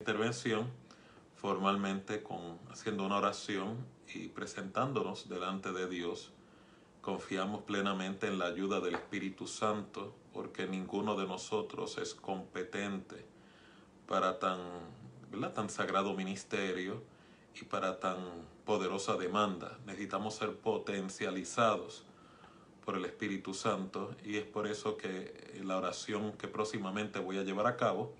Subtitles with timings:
[0.00, 0.70] intervención
[1.34, 6.30] formalmente con haciendo una oración y presentándonos delante de Dios.
[7.00, 13.26] Confiamos plenamente en la ayuda del Espíritu Santo porque ninguno de nosotros es competente
[14.06, 14.60] para tan,
[15.52, 17.02] tan sagrado ministerio
[17.60, 18.18] y para tan
[18.64, 19.78] poderosa demanda.
[19.84, 22.04] Necesitamos ser potencializados
[22.84, 27.42] por el Espíritu Santo y es por eso que la oración que próximamente voy a
[27.42, 28.14] llevar a cabo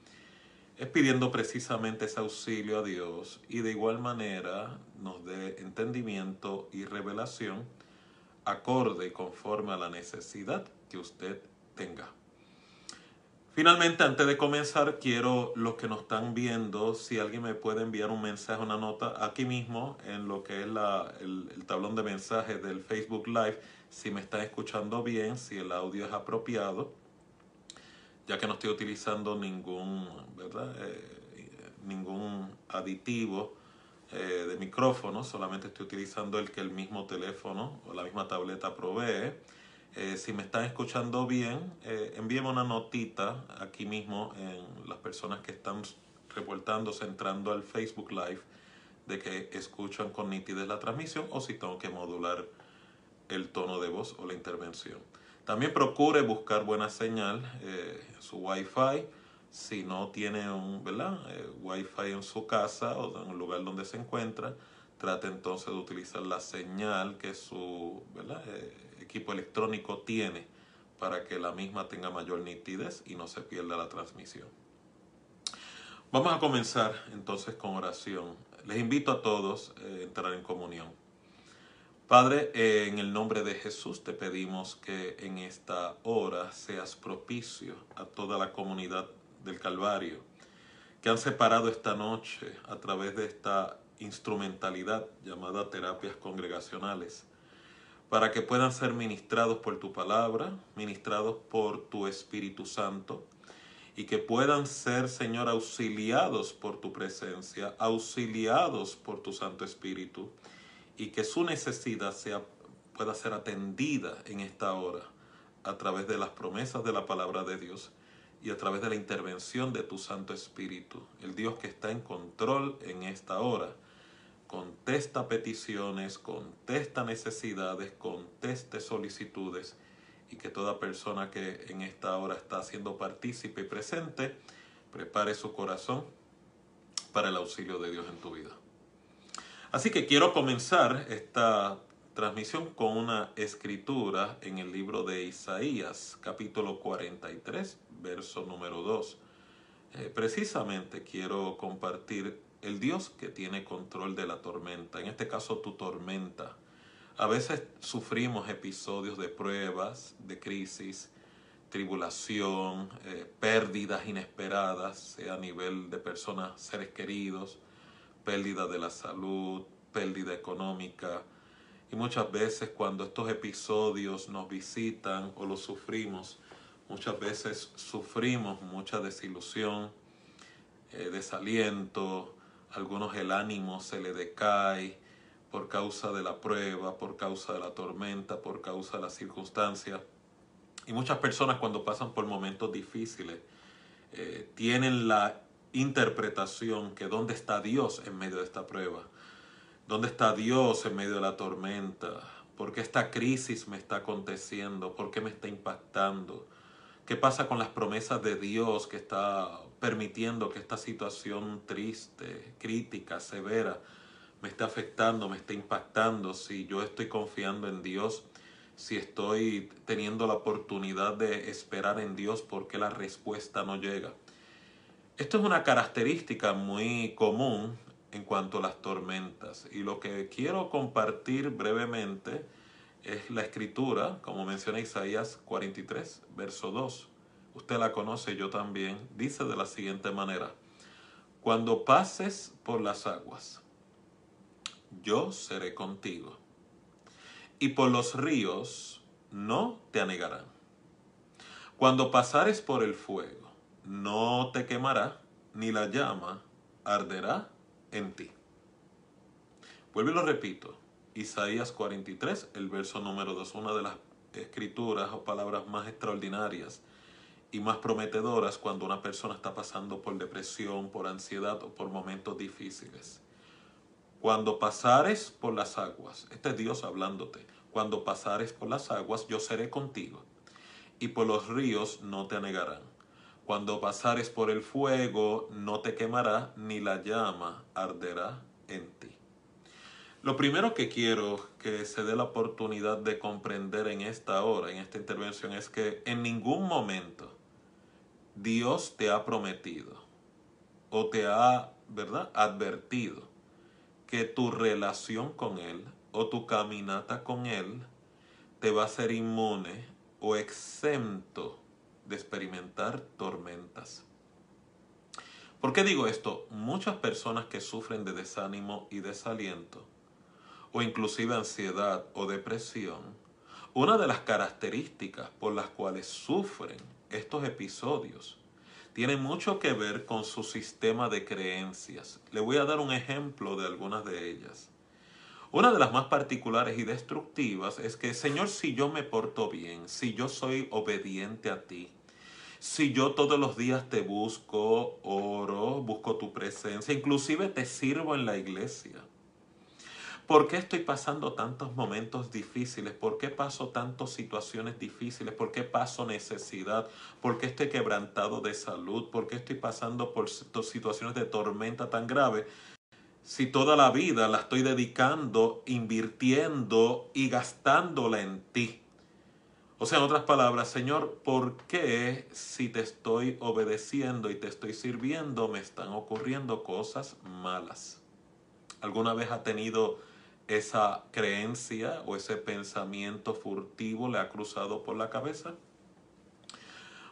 [0.78, 6.84] es pidiendo precisamente ese auxilio a Dios y de igual manera nos dé entendimiento y
[6.84, 7.64] revelación
[8.44, 11.42] acorde conforme a la necesidad que usted
[11.74, 12.08] tenga.
[13.54, 18.10] Finalmente, antes de comenzar, quiero los que nos están viendo, si alguien me puede enviar
[18.10, 22.04] un mensaje, una nota, aquí mismo en lo que es la, el, el, tablón de
[22.04, 26.92] mensajes del Facebook Live, si me están escuchando bien, si el audio es apropiado,
[28.28, 30.06] ya que no estoy utilizando ningún,
[30.36, 30.76] ¿verdad?
[30.78, 33.54] Eh, ningún aditivo
[34.12, 38.76] eh, de micrófono, solamente estoy utilizando el que el mismo teléfono o la misma tableta
[38.76, 39.32] provee.
[39.96, 45.52] Eh, si me están escuchando bien, envíeme una notita aquí mismo en las personas que
[45.52, 45.82] están
[46.34, 48.40] reportándose entrando al Facebook Live
[49.06, 52.44] de que escuchan con nitidez la transmisión o si tengo que modular
[53.30, 54.98] el tono de voz o la intervención.
[55.48, 59.06] También procure buscar buena señal, eh, su Wi-Fi.
[59.50, 61.18] Si no tiene un ¿verdad?
[61.30, 64.54] Eh, Wi-Fi en su casa o en el lugar donde se encuentra,
[64.98, 68.02] trate entonces de utilizar la señal que su.
[68.46, 70.46] Eh, equipo electrónico tiene
[70.98, 74.48] para que la misma tenga mayor nitidez y no se pierda la transmisión.
[76.12, 78.36] Vamos a comenzar entonces con oración.
[78.66, 80.97] Les invito a todos a entrar en comunión.
[82.08, 88.06] Padre, en el nombre de Jesús te pedimos que en esta hora seas propicio a
[88.06, 89.10] toda la comunidad
[89.44, 90.20] del Calvario,
[91.02, 97.26] que han separado esta noche a través de esta instrumentalidad llamada terapias congregacionales
[98.08, 103.26] para que puedan ser ministrados por tu palabra, ministrados por tu Espíritu Santo,
[103.96, 110.30] y que puedan ser, Señor, auxiliados por tu presencia, auxiliados por tu Santo Espíritu,
[110.98, 112.42] y que su necesidad sea,
[112.94, 115.04] pueda ser atendida en esta hora
[115.62, 117.92] a través de las promesas de la palabra de Dios
[118.42, 122.00] y a través de la intervención de tu Santo Espíritu, el Dios que está en
[122.00, 123.74] control en esta hora
[124.48, 129.76] contesta peticiones, contesta necesidades, conteste solicitudes
[130.30, 134.34] y que toda persona que en esta hora está siendo partícipe y presente
[134.90, 136.04] prepare su corazón
[137.12, 138.57] para el auxilio de Dios en tu vida.
[139.70, 141.78] Así que quiero comenzar esta
[142.14, 149.18] transmisión con una escritura en el libro de Isaías, capítulo 43, verso número 2.
[149.92, 155.58] Eh, precisamente quiero compartir el Dios que tiene control de la tormenta, en este caso
[155.58, 156.56] tu tormenta.
[157.18, 161.10] A veces sufrimos episodios de pruebas, de crisis,
[161.68, 167.58] tribulación, eh, pérdidas inesperadas, sea a nivel de personas, seres queridos,
[168.24, 169.62] pérdida de la salud,
[169.92, 171.22] pérdida económica.
[171.90, 176.38] Y muchas veces cuando estos episodios nos visitan o los sufrimos,
[176.88, 179.90] muchas veces sufrimos mucha desilusión,
[180.92, 182.34] eh, desaliento,
[182.72, 184.98] algunos el ánimo se le decae
[185.50, 190.00] por causa de la prueba, por causa de la tormenta, por causa de las circunstancias.
[190.86, 193.38] Y muchas personas cuando pasan por momentos difíciles
[194.12, 195.40] eh, tienen la
[195.72, 199.02] interpretación que dónde está Dios en medio de esta prueba,
[199.86, 202.20] dónde está Dios en medio de la tormenta,
[202.56, 206.46] por qué esta crisis me está aconteciendo, por qué me está impactando,
[207.06, 213.20] qué pasa con las promesas de Dios que está permitiendo que esta situación triste, crítica,
[213.20, 213.80] severa,
[214.42, 218.24] me esté afectando, me esté impactando, si yo estoy confiando en Dios,
[218.76, 224.14] si estoy teniendo la oportunidad de esperar en Dios porque la respuesta no llega.
[225.18, 227.76] Esto es una característica muy común
[228.12, 232.46] en cuanto a las tormentas y lo que quiero compartir brevemente
[233.04, 237.08] es la escritura, como menciona Isaías 43, verso 2
[237.58, 240.54] usted la conoce, yo también, dice de la siguiente manera,
[241.40, 243.60] cuando pases por las aguas,
[245.02, 246.38] yo seré contigo,
[247.58, 249.02] y por los ríos
[249.32, 250.44] no te anegarán.
[251.76, 253.47] Cuando pasares por el fuego,
[253.88, 255.18] no te quemará,
[255.54, 256.42] ni la llama
[256.84, 257.48] arderá
[257.90, 258.30] en ti.
[259.94, 260.76] Vuelvo y lo repito,
[261.14, 263.94] Isaías 43, el verso número 2, una de las
[264.34, 266.82] escrituras o palabras más extraordinarias
[267.50, 272.36] y más prometedoras cuando una persona está pasando por depresión, por ansiedad o por momentos
[272.36, 273.22] difíciles.
[274.20, 279.40] Cuando pasares por las aguas, este es Dios hablándote, cuando pasares por las aguas yo
[279.40, 280.22] seré contigo
[281.00, 282.97] y por los ríos no te anegarán.
[283.48, 289.08] Cuando pasares por el fuego no te quemará ni la llama arderá en ti.
[290.20, 294.76] Lo primero que quiero que se dé la oportunidad de comprender en esta hora, en
[294.76, 297.38] esta intervención, es que en ningún momento
[298.34, 299.94] Dios te ha prometido
[300.90, 303.22] o te ha, ¿verdad?, advertido
[304.06, 307.80] que tu relación con Él o tu caminata con Él
[308.60, 309.86] te va a ser inmune
[310.20, 311.62] o exento
[312.08, 314.04] de experimentar tormentas.
[315.60, 316.46] ¿Por qué digo esto?
[316.50, 319.84] Muchas personas que sufren de desánimo y desaliento
[320.72, 323.00] o inclusive ansiedad o depresión,
[323.74, 326.76] una de las características por las cuales sufren
[327.10, 328.38] estos episodios
[328.92, 332.20] tiene mucho que ver con su sistema de creencias.
[332.32, 334.70] Le voy a dar un ejemplo de algunas de ellas.
[335.52, 339.88] Una de las más particulares y destructivas es que, Señor, si yo me porto bien,
[339.88, 341.90] si yo soy obediente a ti,
[342.58, 348.26] si yo todos los días te busco, oro, busco tu presencia, inclusive te sirvo en
[348.26, 349.02] la iglesia,
[350.28, 352.92] ¿Por qué estoy pasando tantos momentos difíciles?
[352.92, 355.32] ¿Por qué paso tantas situaciones difíciles?
[355.32, 356.86] ¿Por qué paso necesidad?
[357.22, 359.08] ¿Por qué estoy quebrantado de salud?
[359.08, 362.46] ¿Por qué estoy pasando por situaciones de tormenta tan grave?
[363.22, 368.82] Si toda la vida la estoy dedicando, invirtiendo y gastándola en ti.
[369.80, 374.74] O sea, en otras palabras, Señor, ¿por qué si te estoy obedeciendo y te estoy
[374.74, 378.00] sirviendo me están ocurriendo cosas malas?
[378.80, 380.00] ¿Alguna vez ha tenido
[380.48, 385.54] esa creencia o ese pensamiento furtivo le ha cruzado por la cabeza?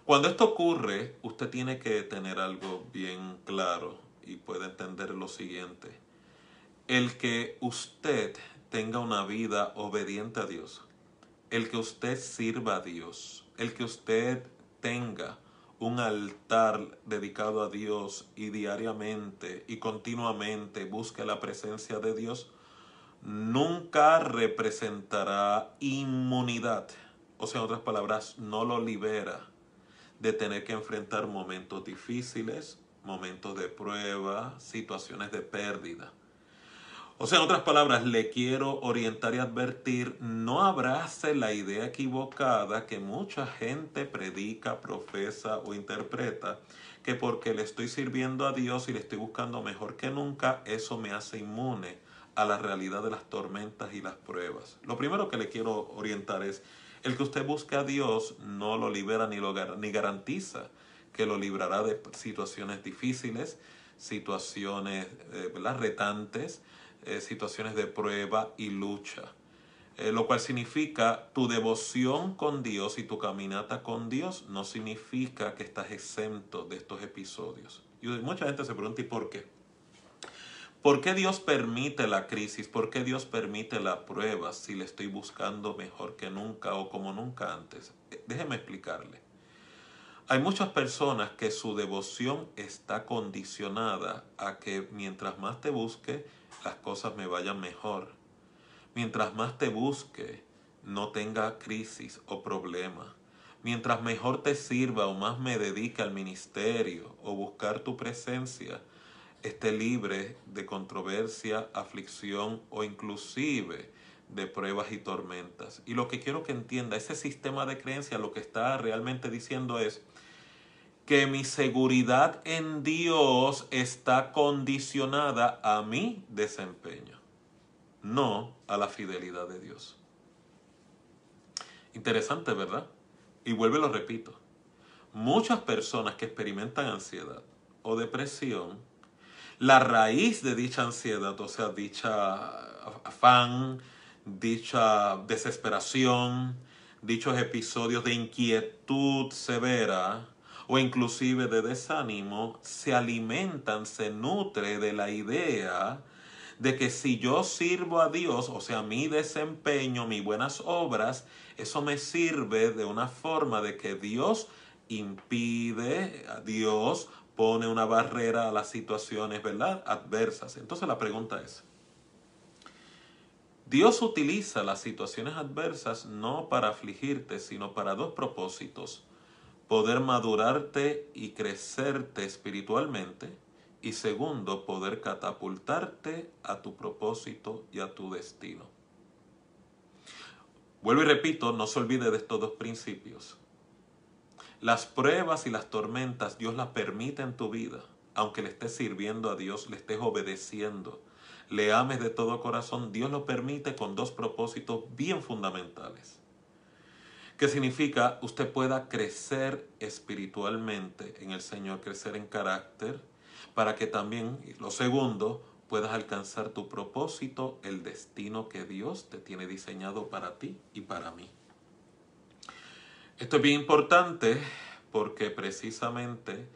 [0.05, 5.91] Cuando esto ocurre, usted tiene que tener algo bien claro y puede entender lo siguiente.
[6.89, 8.37] El que usted
[8.71, 10.86] tenga una vida obediente a Dios,
[11.57, 14.45] el que usted sirva a Dios, el que usted
[14.81, 15.39] tenga
[15.79, 22.51] un altar dedicado a Dios y diariamente y continuamente busque la presencia de Dios,
[23.23, 26.89] nunca representará inmunidad.
[27.39, 29.47] O sea, en otras palabras, no lo libera
[30.21, 36.13] de tener que enfrentar momentos difíciles, momentos de prueba, situaciones de pérdida.
[37.19, 42.85] O sea, en otras palabras, le quiero orientar y advertir, no abrace la idea equivocada
[42.85, 46.59] que mucha gente predica, profesa o interpreta,
[47.03, 50.99] que porque le estoy sirviendo a Dios y le estoy buscando mejor que nunca, eso
[50.99, 51.97] me hace inmune
[52.35, 54.77] a la realidad de las tormentas y las pruebas.
[54.85, 56.63] Lo primero que le quiero orientar es,
[57.03, 60.69] el que usted busque a Dios no lo libera ni, lo, ni garantiza
[61.15, 63.59] que lo librará de situaciones difíciles,
[63.97, 66.61] situaciones eh, retantes,
[67.07, 69.33] eh, situaciones de prueba y lucha.
[69.97, 75.55] Eh, lo cual significa tu devoción con Dios y tu caminata con Dios no significa
[75.55, 77.83] que estás exento de estos episodios.
[78.03, 79.47] Y mucha gente se pregunta, ¿y por qué?
[80.83, 82.69] ¿Por qué Dios permite la crisis?
[82.69, 87.13] ¿Por qué Dios permite la prueba si le estoy buscando mejor que nunca o como
[87.13, 87.95] nunca antes?
[88.11, 89.21] Eh, déjeme explicarle.
[90.29, 96.27] Hay muchas personas que su devoción está condicionada a que mientras más te busque,
[96.65, 98.13] las cosas me vayan mejor.
[98.95, 100.43] Mientras más te busque,
[100.83, 103.15] no tenga crisis o problema.
[103.63, 108.81] Mientras mejor te sirva o más me dedique al ministerio o buscar tu presencia,
[109.43, 113.91] esté libre de controversia, aflicción o inclusive
[114.29, 115.83] de pruebas y tormentas.
[115.87, 119.79] Y lo que quiero que entienda, ese sistema de creencia lo que está realmente diciendo
[119.79, 120.03] es
[121.07, 127.19] que mi seguridad en Dios está condicionada a mi desempeño,
[128.03, 129.97] no a la fidelidad de Dios.
[131.95, 132.87] Interesante, ¿verdad?
[133.45, 134.39] Y vuelve lo repito.
[135.13, 137.43] Muchas personas que experimentan ansiedad
[137.83, 138.79] o depresión
[139.59, 142.45] la raíz de dicha ansiedad, o sea, dicha
[143.05, 143.81] afán,
[144.27, 146.57] dicha desesperación,
[147.01, 150.27] dichos episodios de inquietud severa
[150.69, 156.01] o inclusive de desánimo, se alimentan, se nutre de la idea
[156.59, 161.83] de que si yo sirvo a Dios, o sea, mi desempeño, mis buenas obras, eso
[161.83, 164.49] me sirve de una forma de que Dios
[164.89, 169.85] impide, Dios pone una barrera a las situaciones, ¿verdad?
[169.87, 170.57] Adversas.
[170.57, 171.63] Entonces la pregunta es,
[173.67, 179.05] Dios utiliza las situaciones adversas no para afligirte, sino para dos propósitos.
[179.69, 183.37] Poder madurarte y crecerte espiritualmente.
[183.83, 188.65] Y segundo, poder catapultarte a tu propósito y a tu destino.
[190.83, 193.37] Vuelvo y repito, no se olvide de estos dos principios.
[194.61, 199.31] Las pruebas y las tormentas Dios las permite en tu vida, aunque le estés sirviendo
[199.31, 201.03] a Dios, le estés obedeciendo,
[201.51, 206.16] le ames de todo corazón, Dios lo permite con dos propósitos bien fundamentales.
[207.37, 212.99] ¿Qué significa usted pueda crecer espiritualmente en el Señor, crecer en carácter,
[213.55, 219.47] para que también, lo segundo, puedas alcanzar tu propósito, el destino que Dios te tiene
[219.47, 221.29] diseñado para ti y para mí.
[223.19, 224.41] Esto es bien importante
[224.91, 226.49] porque precisamente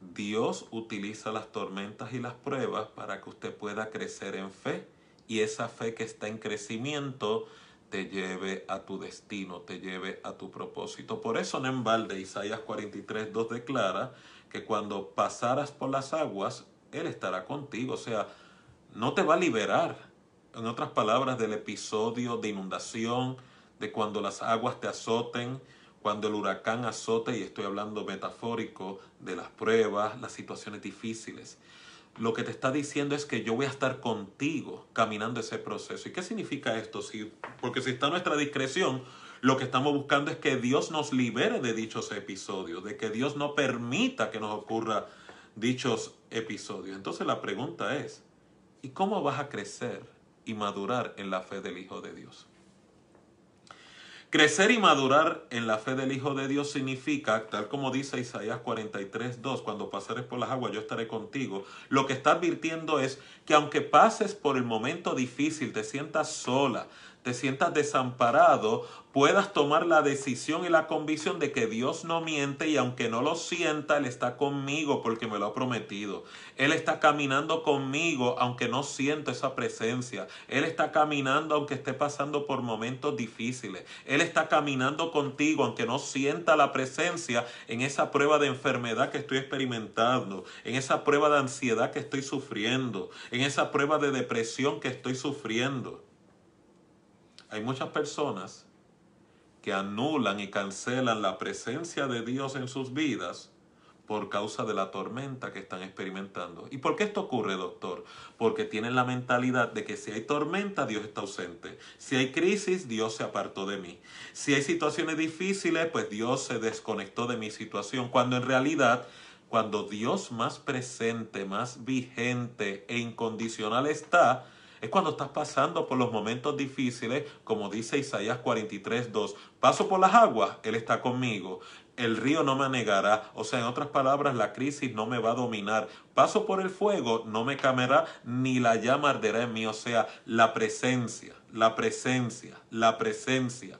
[0.00, 4.86] Dios utiliza las tormentas y las pruebas para que usted pueda crecer en fe
[5.28, 7.46] y esa fe que está en crecimiento
[7.90, 11.20] te lleve a tu destino, te lleve a tu propósito.
[11.20, 14.12] Por eso en balde Isaías 43, 2 declara
[14.50, 17.94] que cuando pasaras por las aguas, Él estará contigo.
[17.94, 18.28] O sea,
[18.94, 19.96] no te va a liberar.
[20.54, 23.36] En otras palabras, del episodio de inundación,
[23.78, 25.60] de cuando las aguas te azoten,
[26.00, 31.58] cuando el huracán azote, y estoy hablando metafórico, de las pruebas, las situaciones difíciles.
[32.18, 36.08] Lo que te está diciendo es que yo voy a estar contigo caminando ese proceso.
[36.08, 37.02] ¿Y qué significa esto?
[37.02, 37.30] Si,
[37.60, 39.02] porque si está a nuestra discreción,
[39.42, 43.36] lo que estamos buscando es que Dios nos libere de dichos episodios, de que Dios
[43.36, 45.06] no permita que nos ocurra
[45.56, 46.96] dichos episodios.
[46.96, 48.22] Entonces la pregunta es,
[48.80, 50.02] ¿y cómo vas a crecer
[50.46, 52.46] y madurar en la fe del Hijo de Dios?
[54.28, 58.58] Crecer y madurar en la fe del Hijo de Dios significa, tal como dice Isaías
[58.58, 61.64] 43, 2, cuando pasares por las aguas yo estaré contigo.
[61.90, 66.88] Lo que está advirtiendo es que aunque pases por el momento difícil, te sientas sola,
[67.26, 72.68] te sientas desamparado, puedas tomar la decisión y la convicción de que Dios no miente
[72.68, 76.22] y aunque no lo sienta, Él está conmigo porque me lo ha prometido.
[76.56, 80.28] Él está caminando conmigo aunque no siento esa presencia.
[80.46, 83.84] Él está caminando aunque esté pasando por momentos difíciles.
[84.04, 89.18] Él está caminando contigo aunque no sienta la presencia en esa prueba de enfermedad que
[89.18, 94.78] estoy experimentando, en esa prueba de ansiedad que estoy sufriendo, en esa prueba de depresión
[94.78, 96.05] que estoy sufriendo.
[97.50, 98.66] Hay muchas personas
[99.62, 103.50] que anulan y cancelan la presencia de Dios en sus vidas
[104.06, 106.68] por causa de la tormenta que están experimentando.
[106.70, 108.04] ¿Y por qué esto ocurre, doctor?
[108.38, 111.78] Porque tienen la mentalidad de que si hay tormenta, Dios está ausente.
[111.98, 113.98] Si hay crisis, Dios se apartó de mí.
[114.32, 118.08] Si hay situaciones difíciles, pues Dios se desconectó de mi situación.
[118.08, 119.06] Cuando en realidad,
[119.48, 124.46] cuando Dios más presente, más vigente e incondicional está,
[124.80, 129.34] es cuando estás pasando por los momentos difíciles, como dice Isaías 43, 2.
[129.60, 131.60] Paso por las aguas, Él está conmigo.
[131.96, 133.30] El río no me anegará.
[133.34, 135.88] O sea, en otras palabras, la crisis no me va a dominar.
[136.14, 139.66] Paso por el fuego, no me camerá, ni la llama arderá en mí.
[139.66, 143.78] O sea, la presencia, la presencia, la presencia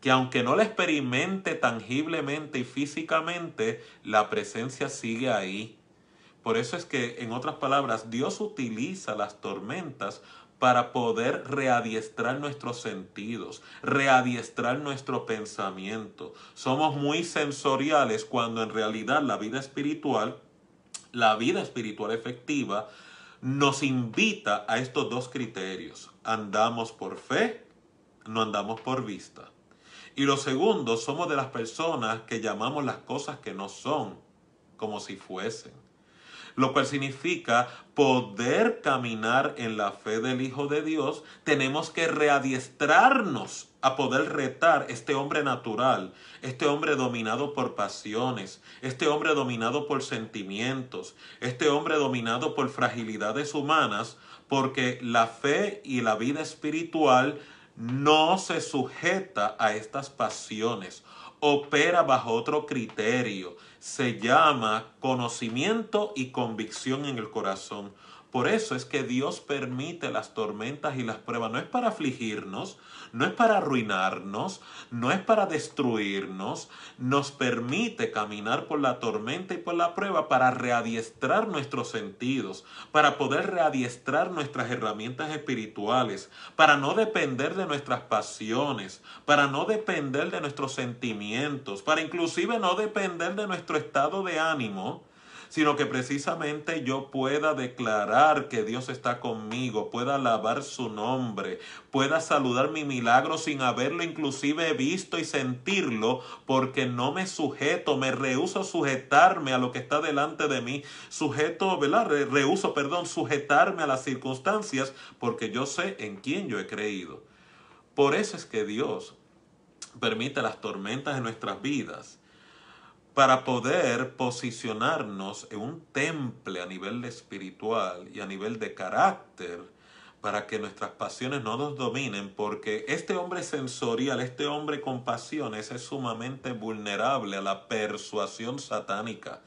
[0.00, 5.76] que aunque no la experimente tangiblemente y físicamente, la presencia sigue ahí.
[6.42, 10.22] Por eso es que, en otras palabras, Dios utiliza las tormentas
[10.58, 16.34] para poder readiestrar nuestros sentidos, readiestrar nuestro pensamiento.
[16.54, 20.38] Somos muy sensoriales cuando en realidad la vida espiritual,
[21.12, 22.88] la vida espiritual efectiva,
[23.40, 26.10] nos invita a estos dos criterios.
[26.24, 27.64] Andamos por fe,
[28.26, 29.50] no andamos por vista.
[30.16, 34.18] Y lo segundo, somos de las personas que llamamos las cosas que no son
[34.76, 35.87] como si fuesen
[36.58, 43.68] lo cual significa poder caminar en la fe del Hijo de Dios, tenemos que readiestrarnos
[43.80, 46.12] a poder retar este hombre natural,
[46.42, 53.54] este hombre dominado por pasiones, este hombre dominado por sentimientos, este hombre dominado por fragilidades
[53.54, 54.16] humanas,
[54.48, 57.38] porque la fe y la vida espiritual
[57.76, 61.04] no se sujeta a estas pasiones,
[61.38, 67.92] opera bajo otro criterio, se llama conocimiento y convicción en el corazón.
[68.30, 71.50] Por eso es que Dios permite las tormentas y las pruebas.
[71.50, 72.78] No es para afligirnos,
[73.12, 76.68] no es para arruinarnos, no es para destruirnos.
[76.98, 83.16] Nos permite caminar por la tormenta y por la prueba para readiestrar nuestros sentidos, para
[83.16, 90.42] poder readiestrar nuestras herramientas espirituales, para no depender de nuestras pasiones, para no depender de
[90.42, 95.07] nuestros sentimientos, para inclusive no depender de nuestro estado de ánimo
[95.48, 101.58] sino que precisamente yo pueda declarar que Dios está conmigo, pueda alabar su nombre,
[101.90, 108.12] pueda saludar mi milagro sin haberlo inclusive visto y sentirlo, porque no me sujeto, me
[108.12, 112.08] rehuso sujetarme a lo que está delante de mí, sujeto, ¿verdad?
[112.30, 117.22] Rehuso, perdón, sujetarme a las circunstancias, porque yo sé en quién yo he creído.
[117.94, 119.14] Por eso es que Dios
[119.98, 122.17] permite las tormentas en nuestras vidas
[123.18, 129.58] para poder posicionarnos en un temple a nivel espiritual y a nivel de carácter
[130.20, 135.72] para que nuestras pasiones no nos dominen, porque este hombre sensorial, este hombre con pasiones
[135.72, 139.40] es sumamente vulnerable a la persuasión satánica.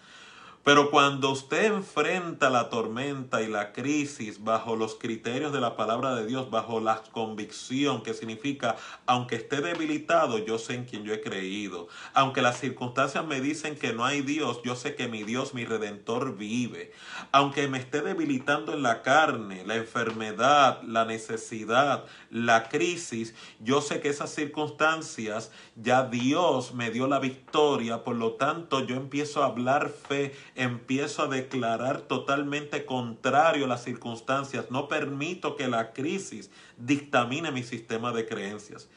[0.63, 6.13] Pero cuando usted enfrenta la tormenta y la crisis bajo los criterios de la palabra
[6.13, 8.75] de Dios, bajo la convicción que significa,
[9.07, 11.87] aunque esté debilitado, yo sé en quien yo he creído.
[12.13, 15.65] Aunque las circunstancias me dicen que no hay Dios, yo sé que mi Dios, mi
[15.65, 16.91] redentor, vive.
[17.31, 23.99] Aunque me esté debilitando en la carne, la enfermedad, la necesidad, la crisis, yo sé
[23.99, 29.47] que esas circunstancias ya Dios me dio la victoria, por lo tanto yo empiezo a
[29.47, 34.69] hablar fe empiezo a declarar totalmente contrario a las circunstancias.
[34.69, 38.89] No permito que la crisis dictamine mi sistema de creencias.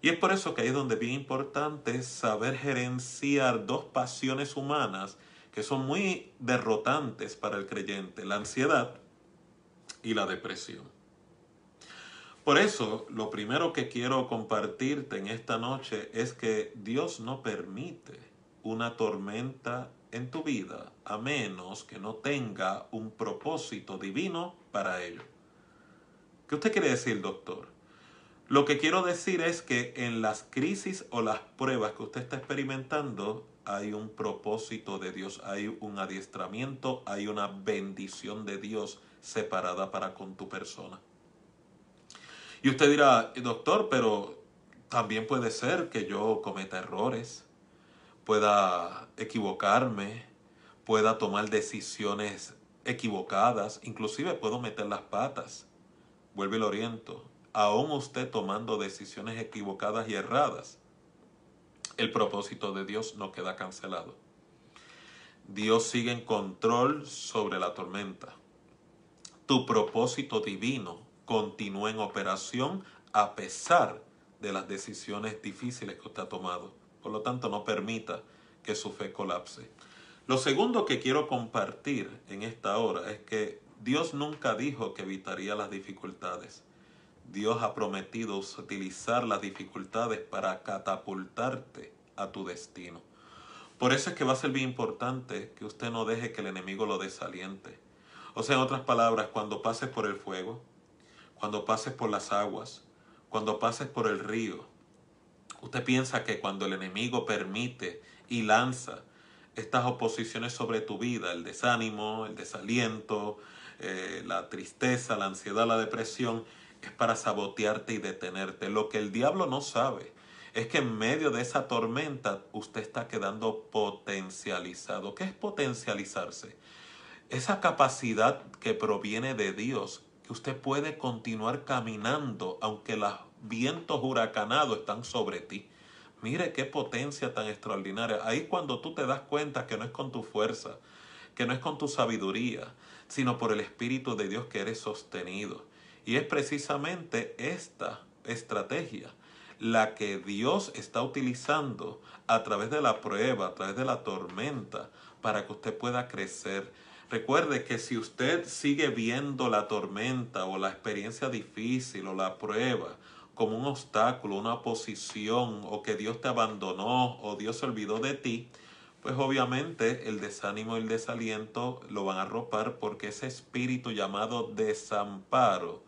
[0.00, 4.56] Y es por eso que ahí es donde es bien importante saber gerenciar dos pasiones
[4.56, 5.16] humanas
[5.52, 8.94] que son muy derrotantes para el creyente, la ansiedad
[10.02, 10.90] y la depresión.
[12.42, 18.18] Por eso, lo primero que quiero compartirte en esta noche es que Dios no permite
[18.64, 25.22] una tormenta en tu vida a menos que no tenga un propósito divino para ello.
[26.46, 27.66] ¿Qué usted quiere decir, doctor?
[28.48, 32.36] Lo que quiero decir es que en las crisis o las pruebas que usted está
[32.36, 39.90] experimentando hay un propósito de Dios, hay un adiestramiento, hay una bendición de Dios separada
[39.90, 41.00] para con tu persona.
[42.62, 44.42] Y usted dirá, doctor, pero
[44.88, 47.44] también puede ser que yo cometa errores
[48.24, 50.24] pueda equivocarme,
[50.84, 55.66] pueda tomar decisiones equivocadas, inclusive puedo meter las patas.
[56.34, 57.24] Vuelve el oriento.
[57.52, 60.78] Aún usted tomando decisiones equivocadas y erradas,
[61.98, 64.14] el propósito de Dios no queda cancelado.
[65.46, 68.34] Dios sigue en control sobre la tormenta.
[69.44, 74.02] Tu propósito divino continúa en operación a pesar
[74.40, 76.81] de las decisiones difíciles que usted ha tomado.
[77.02, 78.22] Por lo tanto, no permita
[78.62, 79.68] que su fe colapse.
[80.26, 85.56] Lo segundo que quiero compartir en esta hora es que Dios nunca dijo que evitaría
[85.56, 86.62] las dificultades.
[87.32, 93.00] Dios ha prometido utilizar las dificultades para catapultarte a tu destino.
[93.78, 96.46] Por eso es que va a ser bien importante que usted no deje que el
[96.46, 97.80] enemigo lo desaliente.
[98.34, 100.62] O sea, en otras palabras, cuando pases por el fuego,
[101.34, 102.84] cuando pases por las aguas,
[103.28, 104.64] cuando pases por el río,
[105.62, 109.04] Usted piensa que cuando el enemigo permite y lanza
[109.54, 113.38] estas oposiciones sobre tu vida, el desánimo, el desaliento,
[113.78, 116.44] eh, la tristeza, la ansiedad, la depresión,
[116.82, 118.68] es para sabotearte y detenerte.
[118.68, 120.12] Lo que el diablo no sabe
[120.52, 125.14] es que en medio de esa tormenta usted está quedando potencializado.
[125.14, 126.56] ¿Qué es potencializarse?
[127.30, 134.78] Esa capacidad que proviene de Dios, que usted puede continuar caminando aunque la vientos huracanados
[134.78, 135.66] están sobre ti.
[136.22, 138.20] Mire qué potencia tan extraordinaria.
[138.22, 140.76] Ahí cuando tú te das cuenta que no es con tu fuerza,
[141.34, 142.72] que no es con tu sabiduría,
[143.08, 145.64] sino por el Espíritu de Dios que eres sostenido.
[146.06, 149.10] Y es precisamente esta estrategia
[149.58, 154.90] la que Dios está utilizando a través de la prueba, a través de la tormenta,
[155.20, 156.72] para que usted pueda crecer.
[157.10, 162.96] Recuerde que si usted sigue viendo la tormenta o la experiencia difícil o la prueba
[163.34, 168.14] como un obstáculo, una oposición, o que Dios te abandonó, o Dios se olvidó de
[168.14, 168.48] ti,
[169.02, 174.44] pues obviamente el desánimo y el desaliento lo van a arropar porque ese espíritu llamado
[174.54, 175.82] desamparo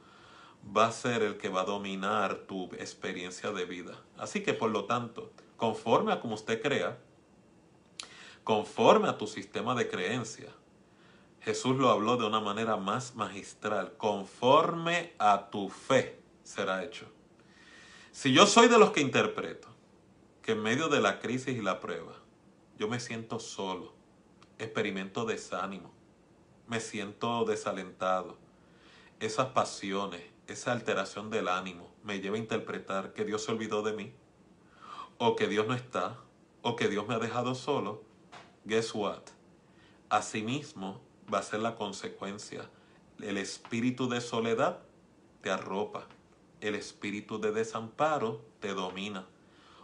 [0.76, 4.02] va a ser el que va a dominar tu experiencia de vida.
[4.18, 6.98] Así que por lo tanto, conforme a como usted crea,
[8.42, 10.48] conforme a tu sistema de creencia,
[11.40, 17.13] Jesús lo habló de una manera más magistral, conforme a tu fe será hecho.
[18.14, 19.66] Si yo soy de los que interpreto
[20.40, 22.14] que en medio de la crisis y la prueba,
[22.78, 23.92] yo me siento solo,
[24.56, 25.92] experimento desánimo,
[26.68, 28.38] me siento desalentado,
[29.18, 33.94] esas pasiones, esa alteración del ánimo me lleva a interpretar que Dios se olvidó de
[33.94, 34.12] mí,
[35.18, 36.16] o que Dios no está,
[36.62, 38.04] o que Dios me ha dejado solo,
[38.64, 39.22] guess what?
[40.08, 41.00] asimismo
[41.32, 42.70] va a ser la consecuencia.
[43.20, 44.78] El espíritu de soledad
[45.42, 46.06] te arropa,
[46.64, 49.26] el espíritu de desamparo te domina.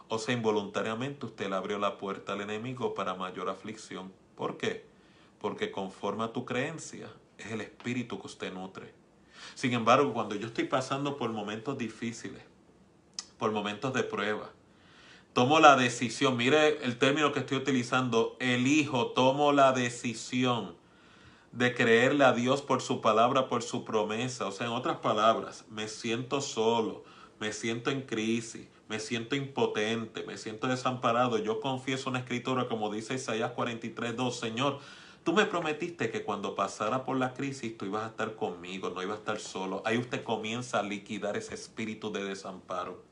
[0.07, 4.11] O sea, involuntariamente usted le abrió la puerta al enemigo para mayor aflicción.
[4.35, 4.83] ¿Por qué?
[5.39, 8.93] Porque conforme a tu creencia es el espíritu que usted nutre.
[9.53, 12.41] Sin embargo, cuando yo estoy pasando por momentos difíciles,
[13.37, 14.49] por momentos de prueba,
[15.33, 20.80] tomo la decisión, mire el término que estoy utilizando, elijo, tomo la decisión
[21.51, 24.47] de creerle a Dios por su palabra, por su promesa.
[24.47, 27.03] O sea, en otras palabras, me siento solo,
[27.39, 31.37] me siento en crisis, me siento impotente, me siento desamparado.
[31.37, 34.79] Yo confieso una escritura como dice Isaías 43, 2, Señor,
[35.23, 39.01] tú me prometiste que cuando pasara por la crisis tú ibas a estar conmigo, no
[39.01, 39.81] ibas a estar solo.
[39.85, 43.03] Ahí usted comienza a liquidar ese espíritu de desamparo.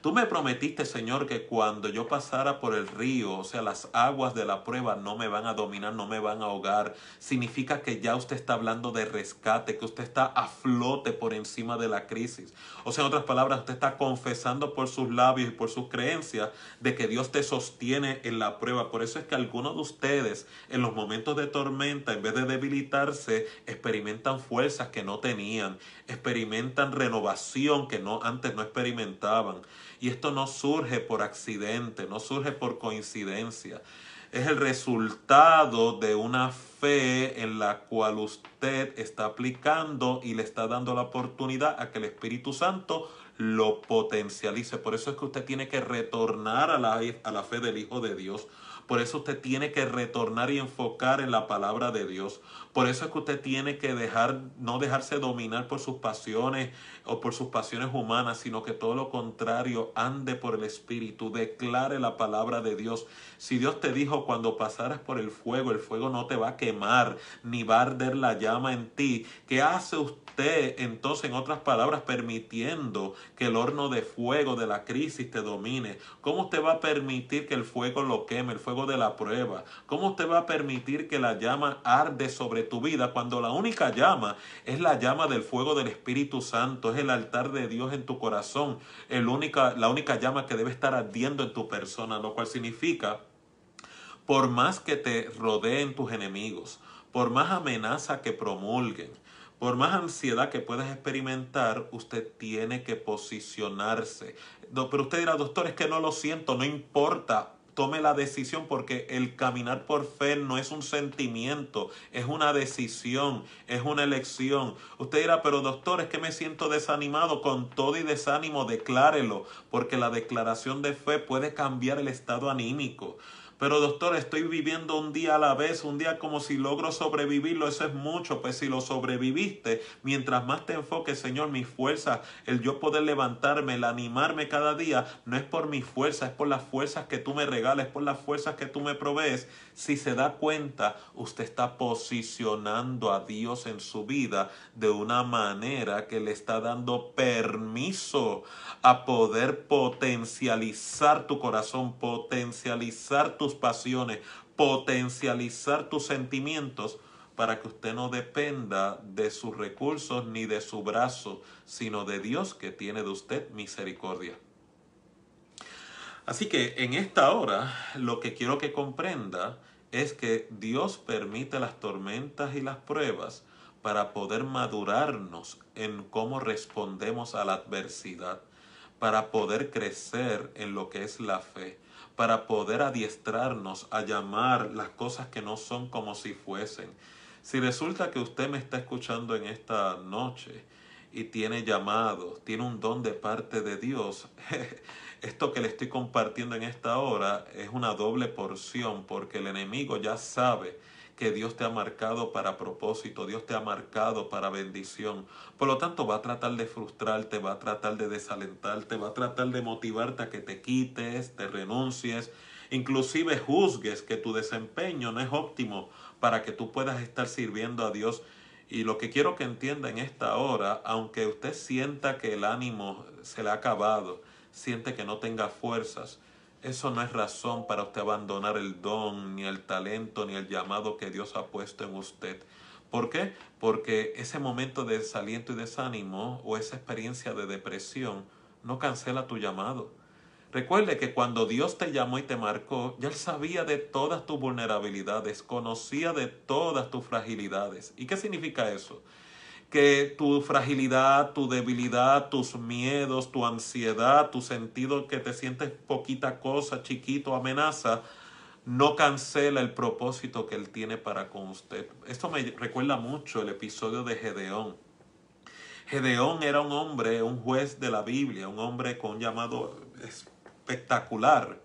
[0.00, 4.32] Tú me prometiste, Señor, que cuando yo pasara por el río, o sea, las aguas
[4.32, 6.94] de la prueba no me van a dominar, no me van a ahogar.
[7.18, 11.76] Significa que ya usted está hablando de rescate, que usted está a flote por encima
[11.78, 12.54] de la crisis.
[12.84, 16.50] O sea, en otras palabras, usted está confesando por sus labios y por sus creencias
[16.78, 18.92] de que Dios te sostiene en la prueba.
[18.92, 22.44] Por eso es que algunos de ustedes en los momentos de tormenta, en vez de
[22.44, 29.62] debilitarse, experimentan fuerzas que no tenían, experimentan renovación que no antes no experimentaban.
[30.00, 33.82] Y esto no surge por accidente, no surge por coincidencia.
[34.30, 40.66] Es el resultado de una fe en la cual usted está aplicando y le está
[40.66, 44.76] dando la oportunidad a que el Espíritu Santo lo potencialice.
[44.76, 48.00] Por eso es que usted tiene que retornar a la, a la fe del Hijo
[48.00, 48.48] de Dios.
[48.86, 52.40] Por eso usted tiene que retornar y enfocar en la palabra de Dios.
[52.78, 56.70] Por eso es que usted tiene que dejar, no dejarse dominar por sus pasiones
[57.04, 61.98] o por sus pasiones humanas, sino que todo lo contrario, ande por el Espíritu, declare
[61.98, 63.08] la palabra de Dios.
[63.36, 66.56] Si Dios te dijo cuando pasaras por el fuego, el fuego no te va a
[66.56, 69.26] quemar, ni va a arder la llama en ti.
[69.48, 74.84] ¿Qué hace usted entonces, en otras palabras, permitiendo que el horno de fuego de la
[74.84, 75.98] crisis te domine?
[76.20, 79.64] ¿Cómo usted va a permitir que el fuego lo queme, el fuego de la prueba?
[79.86, 83.90] ¿Cómo usted va a permitir que la llama arde sobre tu vida cuando la única
[83.90, 88.04] llama es la llama del fuego del Espíritu Santo, es el altar de Dios en
[88.04, 88.78] tu corazón,
[89.08, 93.20] el única, la única llama que debe estar ardiendo en tu persona, lo cual significa,
[94.26, 96.80] por más que te rodeen tus enemigos,
[97.12, 99.10] por más amenaza que promulguen,
[99.58, 104.36] por más ansiedad que puedas experimentar, usted tiene que posicionarse.
[104.72, 109.06] Pero usted dirá, doctor, es que no lo siento, no importa tome la decisión porque
[109.08, 114.74] el caminar por fe no es un sentimiento, es una decisión, es una elección.
[114.98, 117.40] Usted dirá, pero doctor, es que me siento desanimado.
[117.40, 123.16] Con todo y desánimo, declárelo, porque la declaración de fe puede cambiar el estado anímico.
[123.58, 127.66] Pero doctor, estoy viviendo un día a la vez, un día como si logro sobrevivirlo,
[127.66, 132.60] eso es mucho, pues si lo sobreviviste, mientras más te enfoques, Señor, mi fuerza, el
[132.60, 136.62] yo poder levantarme, el animarme cada día, no es por mi fuerza, es por las
[136.62, 139.48] fuerzas que tú me regales, es por las fuerzas que tú me provees.
[139.78, 146.08] Si se da cuenta, usted está posicionando a Dios en su vida de una manera
[146.08, 148.42] que le está dando permiso
[148.82, 154.18] a poder potencializar tu corazón, potencializar tus pasiones,
[154.56, 156.98] potencializar tus sentimientos
[157.36, 162.52] para que usted no dependa de sus recursos ni de su brazo, sino de Dios
[162.52, 164.36] que tiene de usted misericordia.
[166.28, 169.56] Así que en esta hora lo que quiero que comprenda
[169.92, 173.44] es que Dios permite las tormentas y las pruebas
[173.80, 178.42] para poder madurarnos en cómo respondemos a la adversidad,
[178.98, 181.78] para poder crecer en lo que es la fe
[182.14, 186.90] para poder adiestrarnos a llamar las cosas que no son como si fuesen.
[187.42, 190.64] Si resulta que usted me está escuchando en esta noche
[191.12, 194.26] y tiene llamado, tiene un don de parte de Dios,
[195.22, 199.96] esto que le estoy compartiendo en esta hora es una doble porción porque el enemigo
[199.96, 200.78] ya sabe
[201.16, 205.26] que Dios te ha marcado para propósito, Dios te ha marcado para bendición.
[205.58, 209.14] Por lo tanto, va a tratar de frustrarte, va a tratar de desalentarte, va a
[209.14, 212.30] tratar de motivarte a que te quites, te renuncies,
[212.70, 217.90] inclusive juzgues que tu desempeño no es óptimo para que tú puedas estar sirviendo a
[217.90, 218.22] Dios.
[218.68, 223.04] Y lo que quiero que entienda en esta hora, aunque usted sienta que el ánimo
[223.22, 226.18] se le ha acabado, siente que no tenga fuerzas,
[226.62, 230.96] eso no es razón para usted abandonar el don, ni el talento, ni el llamado
[230.96, 232.42] que Dios ha puesto en usted.
[232.90, 233.34] ¿Por qué?
[233.60, 238.24] Porque ese momento de desaliento y desánimo o esa experiencia de depresión
[238.64, 239.90] no cancela tu llamado.
[240.50, 244.40] Recuerde que cuando Dios te llamó y te marcó, ya Él sabía de todas tus
[244.40, 247.92] vulnerabilidades, conocía de todas tus fragilidades.
[247.98, 249.02] ¿Y qué significa eso?
[249.70, 256.40] Que tu fragilidad, tu debilidad, tus miedos, tu ansiedad, tu sentido que te sientes poquita
[256.40, 258.02] cosa, chiquito, amenaza,
[258.64, 261.88] no cancela el propósito que Él tiene para con usted.
[262.06, 264.76] Esto me recuerda mucho el episodio de Gedeón.
[265.86, 271.62] Gedeón era un hombre, un juez de la Biblia, un hombre con llamado espectacular.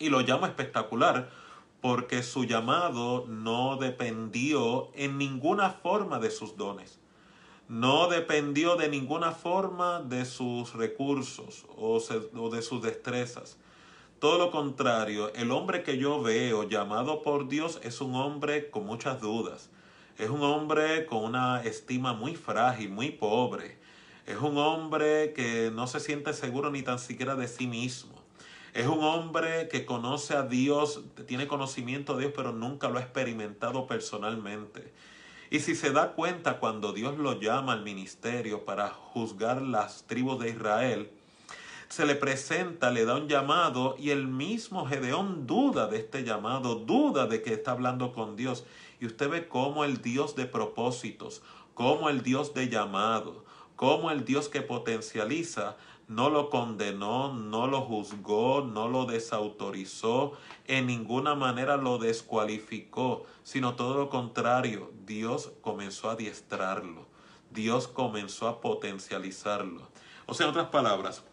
[0.00, 1.30] Y lo llamo espectacular
[1.80, 6.98] porque su llamado no dependió en ninguna forma de sus dones.
[7.68, 11.98] No dependió de ninguna forma de sus recursos o,
[12.48, 13.58] de sus destrezas.
[14.20, 18.86] Todo lo contrario, el hombre que yo veo llamado por Dios es un hombre con
[18.86, 19.68] muchas dudas.
[20.16, 23.78] Es un hombre con una estima muy frágil, muy pobre.
[24.26, 28.14] Es un hombre que no se siente seguro ni tan siquiera de sí mismo.
[28.74, 33.02] Es un hombre que conoce a Dios, tiene conocimiento de Dios, pero nunca lo ha
[33.02, 34.92] experimentado personalmente.
[35.50, 40.40] Y si se da cuenta cuando Dios lo llama al ministerio para juzgar las tribus
[40.40, 41.10] de Israel,
[41.88, 46.74] se le presenta, le da un llamado y el mismo Gedeón duda de este llamado,
[46.74, 48.64] duda de que está hablando con Dios.
[49.00, 51.42] Y usted ve cómo el Dios de propósitos,
[51.74, 53.44] cómo el Dios de llamado,
[53.76, 55.76] cómo el Dios que potencializa
[56.08, 60.32] no lo condenó, no lo juzgó, no lo desautorizó,
[60.66, 67.06] en ninguna manera lo descualificó, sino todo lo contrario, Dios comenzó a adiestrarlo,
[67.50, 69.88] Dios comenzó a potencializarlo.
[70.26, 71.24] O sea, en otras palabras,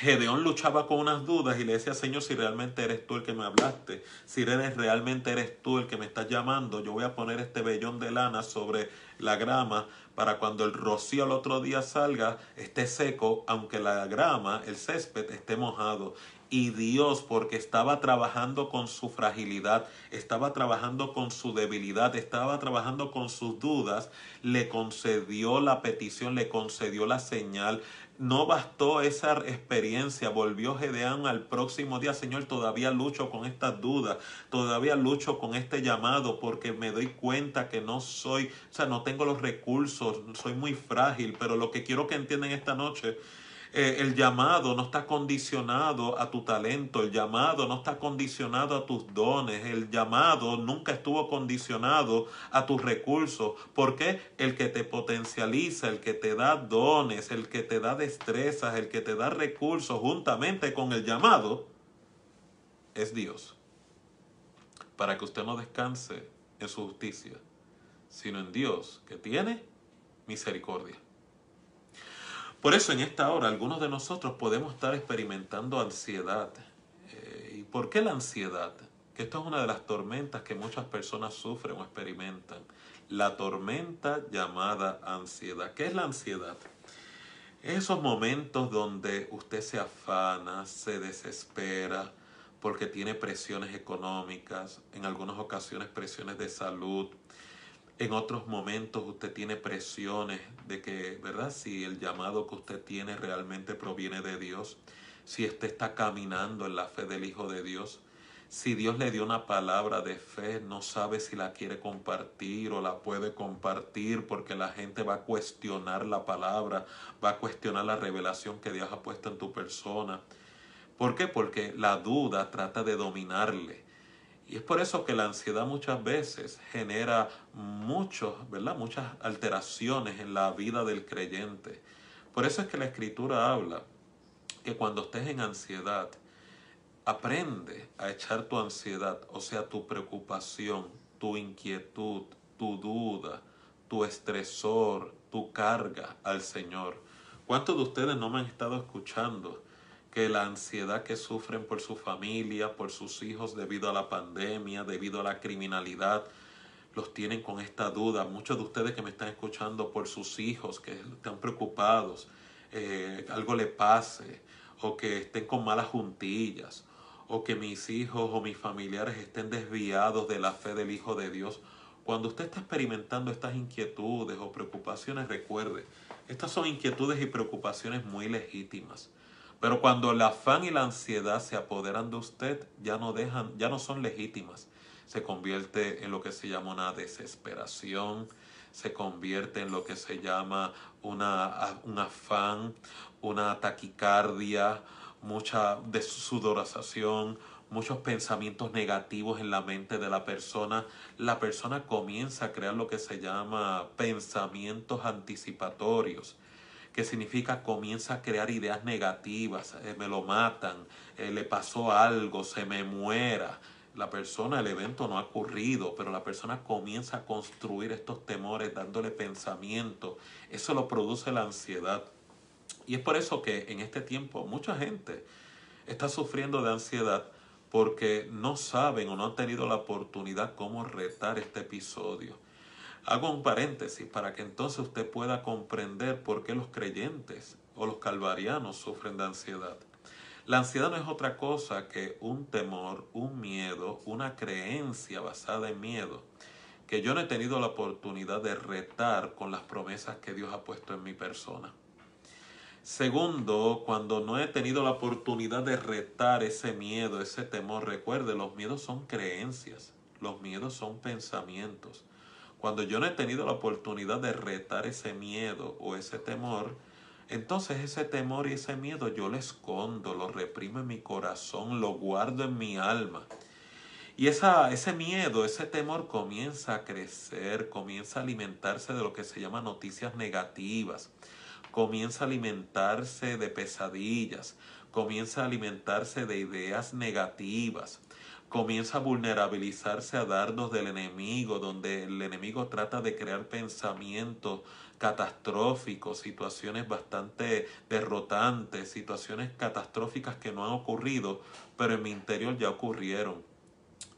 [0.00, 3.32] Gedeón luchaba con unas dudas y le decía, Señor, si realmente eres tú el que
[3.32, 7.40] me hablaste, si realmente eres tú el que me estás llamando, yo voy a poner
[7.40, 12.38] este vellón de lana sobre la grama para cuando el rocío al otro día salga
[12.56, 16.14] esté seco, aunque la grama, el césped esté mojado.
[16.50, 23.10] Y Dios, porque estaba trabajando con su fragilidad, estaba trabajando con su debilidad, estaba trabajando
[23.10, 24.10] con sus dudas,
[24.42, 27.82] le concedió la petición, le concedió la señal,
[28.18, 34.18] no bastó esa experiencia, volvió Gedeón al próximo día, Señor, todavía lucho con estas dudas,
[34.50, 39.02] todavía lucho con este llamado porque me doy cuenta que no soy, o sea, no
[39.02, 43.16] tengo los recursos, soy muy frágil, pero lo que quiero que entiendan esta noche
[43.72, 48.86] eh, el llamado no está condicionado a tu talento, el llamado no está condicionado a
[48.86, 55.88] tus dones, el llamado nunca estuvo condicionado a tus recursos, porque el que te potencializa,
[55.88, 60.00] el que te da dones, el que te da destrezas, el que te da recursos
[60.00, 61.66] juntamente con el llamado,
[62.94, 63.54] es Dios.
[64.96, 66.26] Para que usted no descanse
[66.58, 67.34] en su justicia,
[68.08, 69.62] sino en Dios que tiene
[70.26, 70.96] misericordia.
[72.60, 76.50] Por eso en esta hora algunos de nosotros podemos estar experimentando ansiedad.
[77.12, 78.72] Eh, ¿Y por qué la ansiedad?
[79.14, 82.58] Que esto es una de las tormentas que muchas personas sufren o experimentan.
[83.08, 85.72] La tormenta llamada ansiedad.
[85.74, 86.56] ¿Qué es la ansiedad?
[87.62, 92.12] Esos momentos donde usted se afana, se desespera,
[92.60, 97.08] porque tiene presiones económicas, en algunas ocasiones presiones de salud,
[97.98, 101.50] en otros momentos usted tiene presiones de que, ¿verdad?
[101.50, 104.76] Si el llamado que usted tiene realmente proviene de Dios,
[105.24, 108.00] si usted está caminando en la fe del Hijo de Dios,
[108.48, 112.80] si Dios le dio una palabra de fe, no sabe si la quiere compartir o
[112.80, 116.86] la puede compartir porque la gente va a cuestionar la palabra,
[117.22, 120.20] va a cuestionar la revelación que Dios ha puesto en tu persona.
[120.96, 121.28] ¿Por qué?
[121.28, 123.87] Porque la duda trata de dominarle
[124.48, 128.76] y es por eso que la ansiedad muchas veces genera muchos, ¿verdad?
[128.76, 131.82] muchas alteraciones en la vida del creyente.
[132.32, 133.82] Por eso es que la escritura habla
[134.64, 136.08] que cuando estés en ansiedad,
[137.04, 142.22] aprende a echar tu ansiedad, o sea, tu preocupación, tu inquietud,
[142.56, 143.42] tu duda,
[143.88, 147.02] tu estresor, tu carga al Señor.
[147.46, 149.62] ¿Cuántos de ustedes no me han estado escuchando?
[150.18, 154.82] Que la ansiedad que sufren por su familia, por sus hijos debido a la pandemia,
[154.82, 156.24] debido a la criminalidad,
[156.96, 158.24] los tienen con esta duda.
[158.24, 162.26] Muchos de ustedes que me están escuchando por sus hijos, que están preocupados,
[162.72, 164.42] eh, algo le pase,
[164.80, 166.84] o que estén con malas juntillas,
[167.28, 171.30] o que mis hijos o mis familiares estén desviados de la fe del Hijo de
[171.30, 171.60] Dios.
[172.02, 175.84] Cuando usted está experimentando estas inquietudes o preocupaciones, recuerde,
[176.26, 179.10] estas son inquietudes y preocupaciones muy legítimas.
[179.60, 183.68] Pero cuando el afán y la ansiedad se apoderan de usted, ya no dejan, ya
[183.68, 184.68] no son legítimas.
[185.06, 188.28] Se convierte en lo que se llama una desesperación,
[188.70, 192.74] se convierte en lo que se llama una, un afán,
[193.20, 194.82] una taquicardia,
[195.22, 197.38] mucha sudoración,
[197.70, 202.86] muchos pensamientos negativos en la mente de la persona, la persona comienza a crear lo
[202.86, 206.36] que se llama pensamientos anticipatorios
[206.98, 210.78] que significa comienza a crear ideas negativas, eh, me lo matan,
[211.16, 213.60] eh, le pasó algo, se me muera.
[213.94, 218.74] La persona, el evento no ha ocurrido, pero la persona comienza a construir estos temores
[218.74, 220.18] dándole pensamiento.
[220.50, 222.02] Eso lo produce la ansiedad.
[222.84, 225.24] Y es por eso que en este tiempo mucha gente
[225.86, 227.26] está sufriendo de ansiedad
[227.70, 232.36] porque no saben o no han tenido la oportunidad cómo retar este episodio.
[233.10, 237.96] Hago un paréntesis para que entonces usted pueda comprender por qué los creyentes o los
[237.96, 239.78] calvarianos sufren de ansiedad.
[240.44, 245.80] La ansiedad no es otra cosa que un temor, un miedo, una creencia basada en
[245.80, 246.22] miedo,
[246.86, 250.62] que yo no he tenido la oportunidad de retar con las promesas que Dios ha
[250.62, 251.72] puesto en mi persona.
[252.82, 258.54] Segundo, cuando no he tenido la oportunidad de retar ese miedo, ese temor, recuerde, los
[258.54, 262.04] miedos son creencias, los miedos son pensamientos.
[262.58, 266.76] Cuando yo no he tenido la oportunidad de retar ese miedo o ese temor,
[267.28, 271.90] entonces ese temor y ese miedo yo lo escondo, lo reprimo en mi corazón, lo
[271.90, 273.26] guardo en mi alma.
[274.16, 279.22] Y esa, ese miedo, ese temor comienza a crecer, comienza a alimentarse de lo que
[279.22, 281.10] se llama noticias negativas,
[281.70, 284.56] comienza a alimentarse de pesadillas,
[284.90, 288.00] comienza a alimentarse de ideas negativas,
[288.48, 294.60] comienza a vulnerabilizarse a dardos del enemigo, donde el enemigo trata de crear pensamientos
[294.96, 301.42] catastróficos, situaciones bastante derrotantes, situaciones catastróficas que no han ocurrido,
[301.76, 303.42] pero en mi interior ya ocurrieron.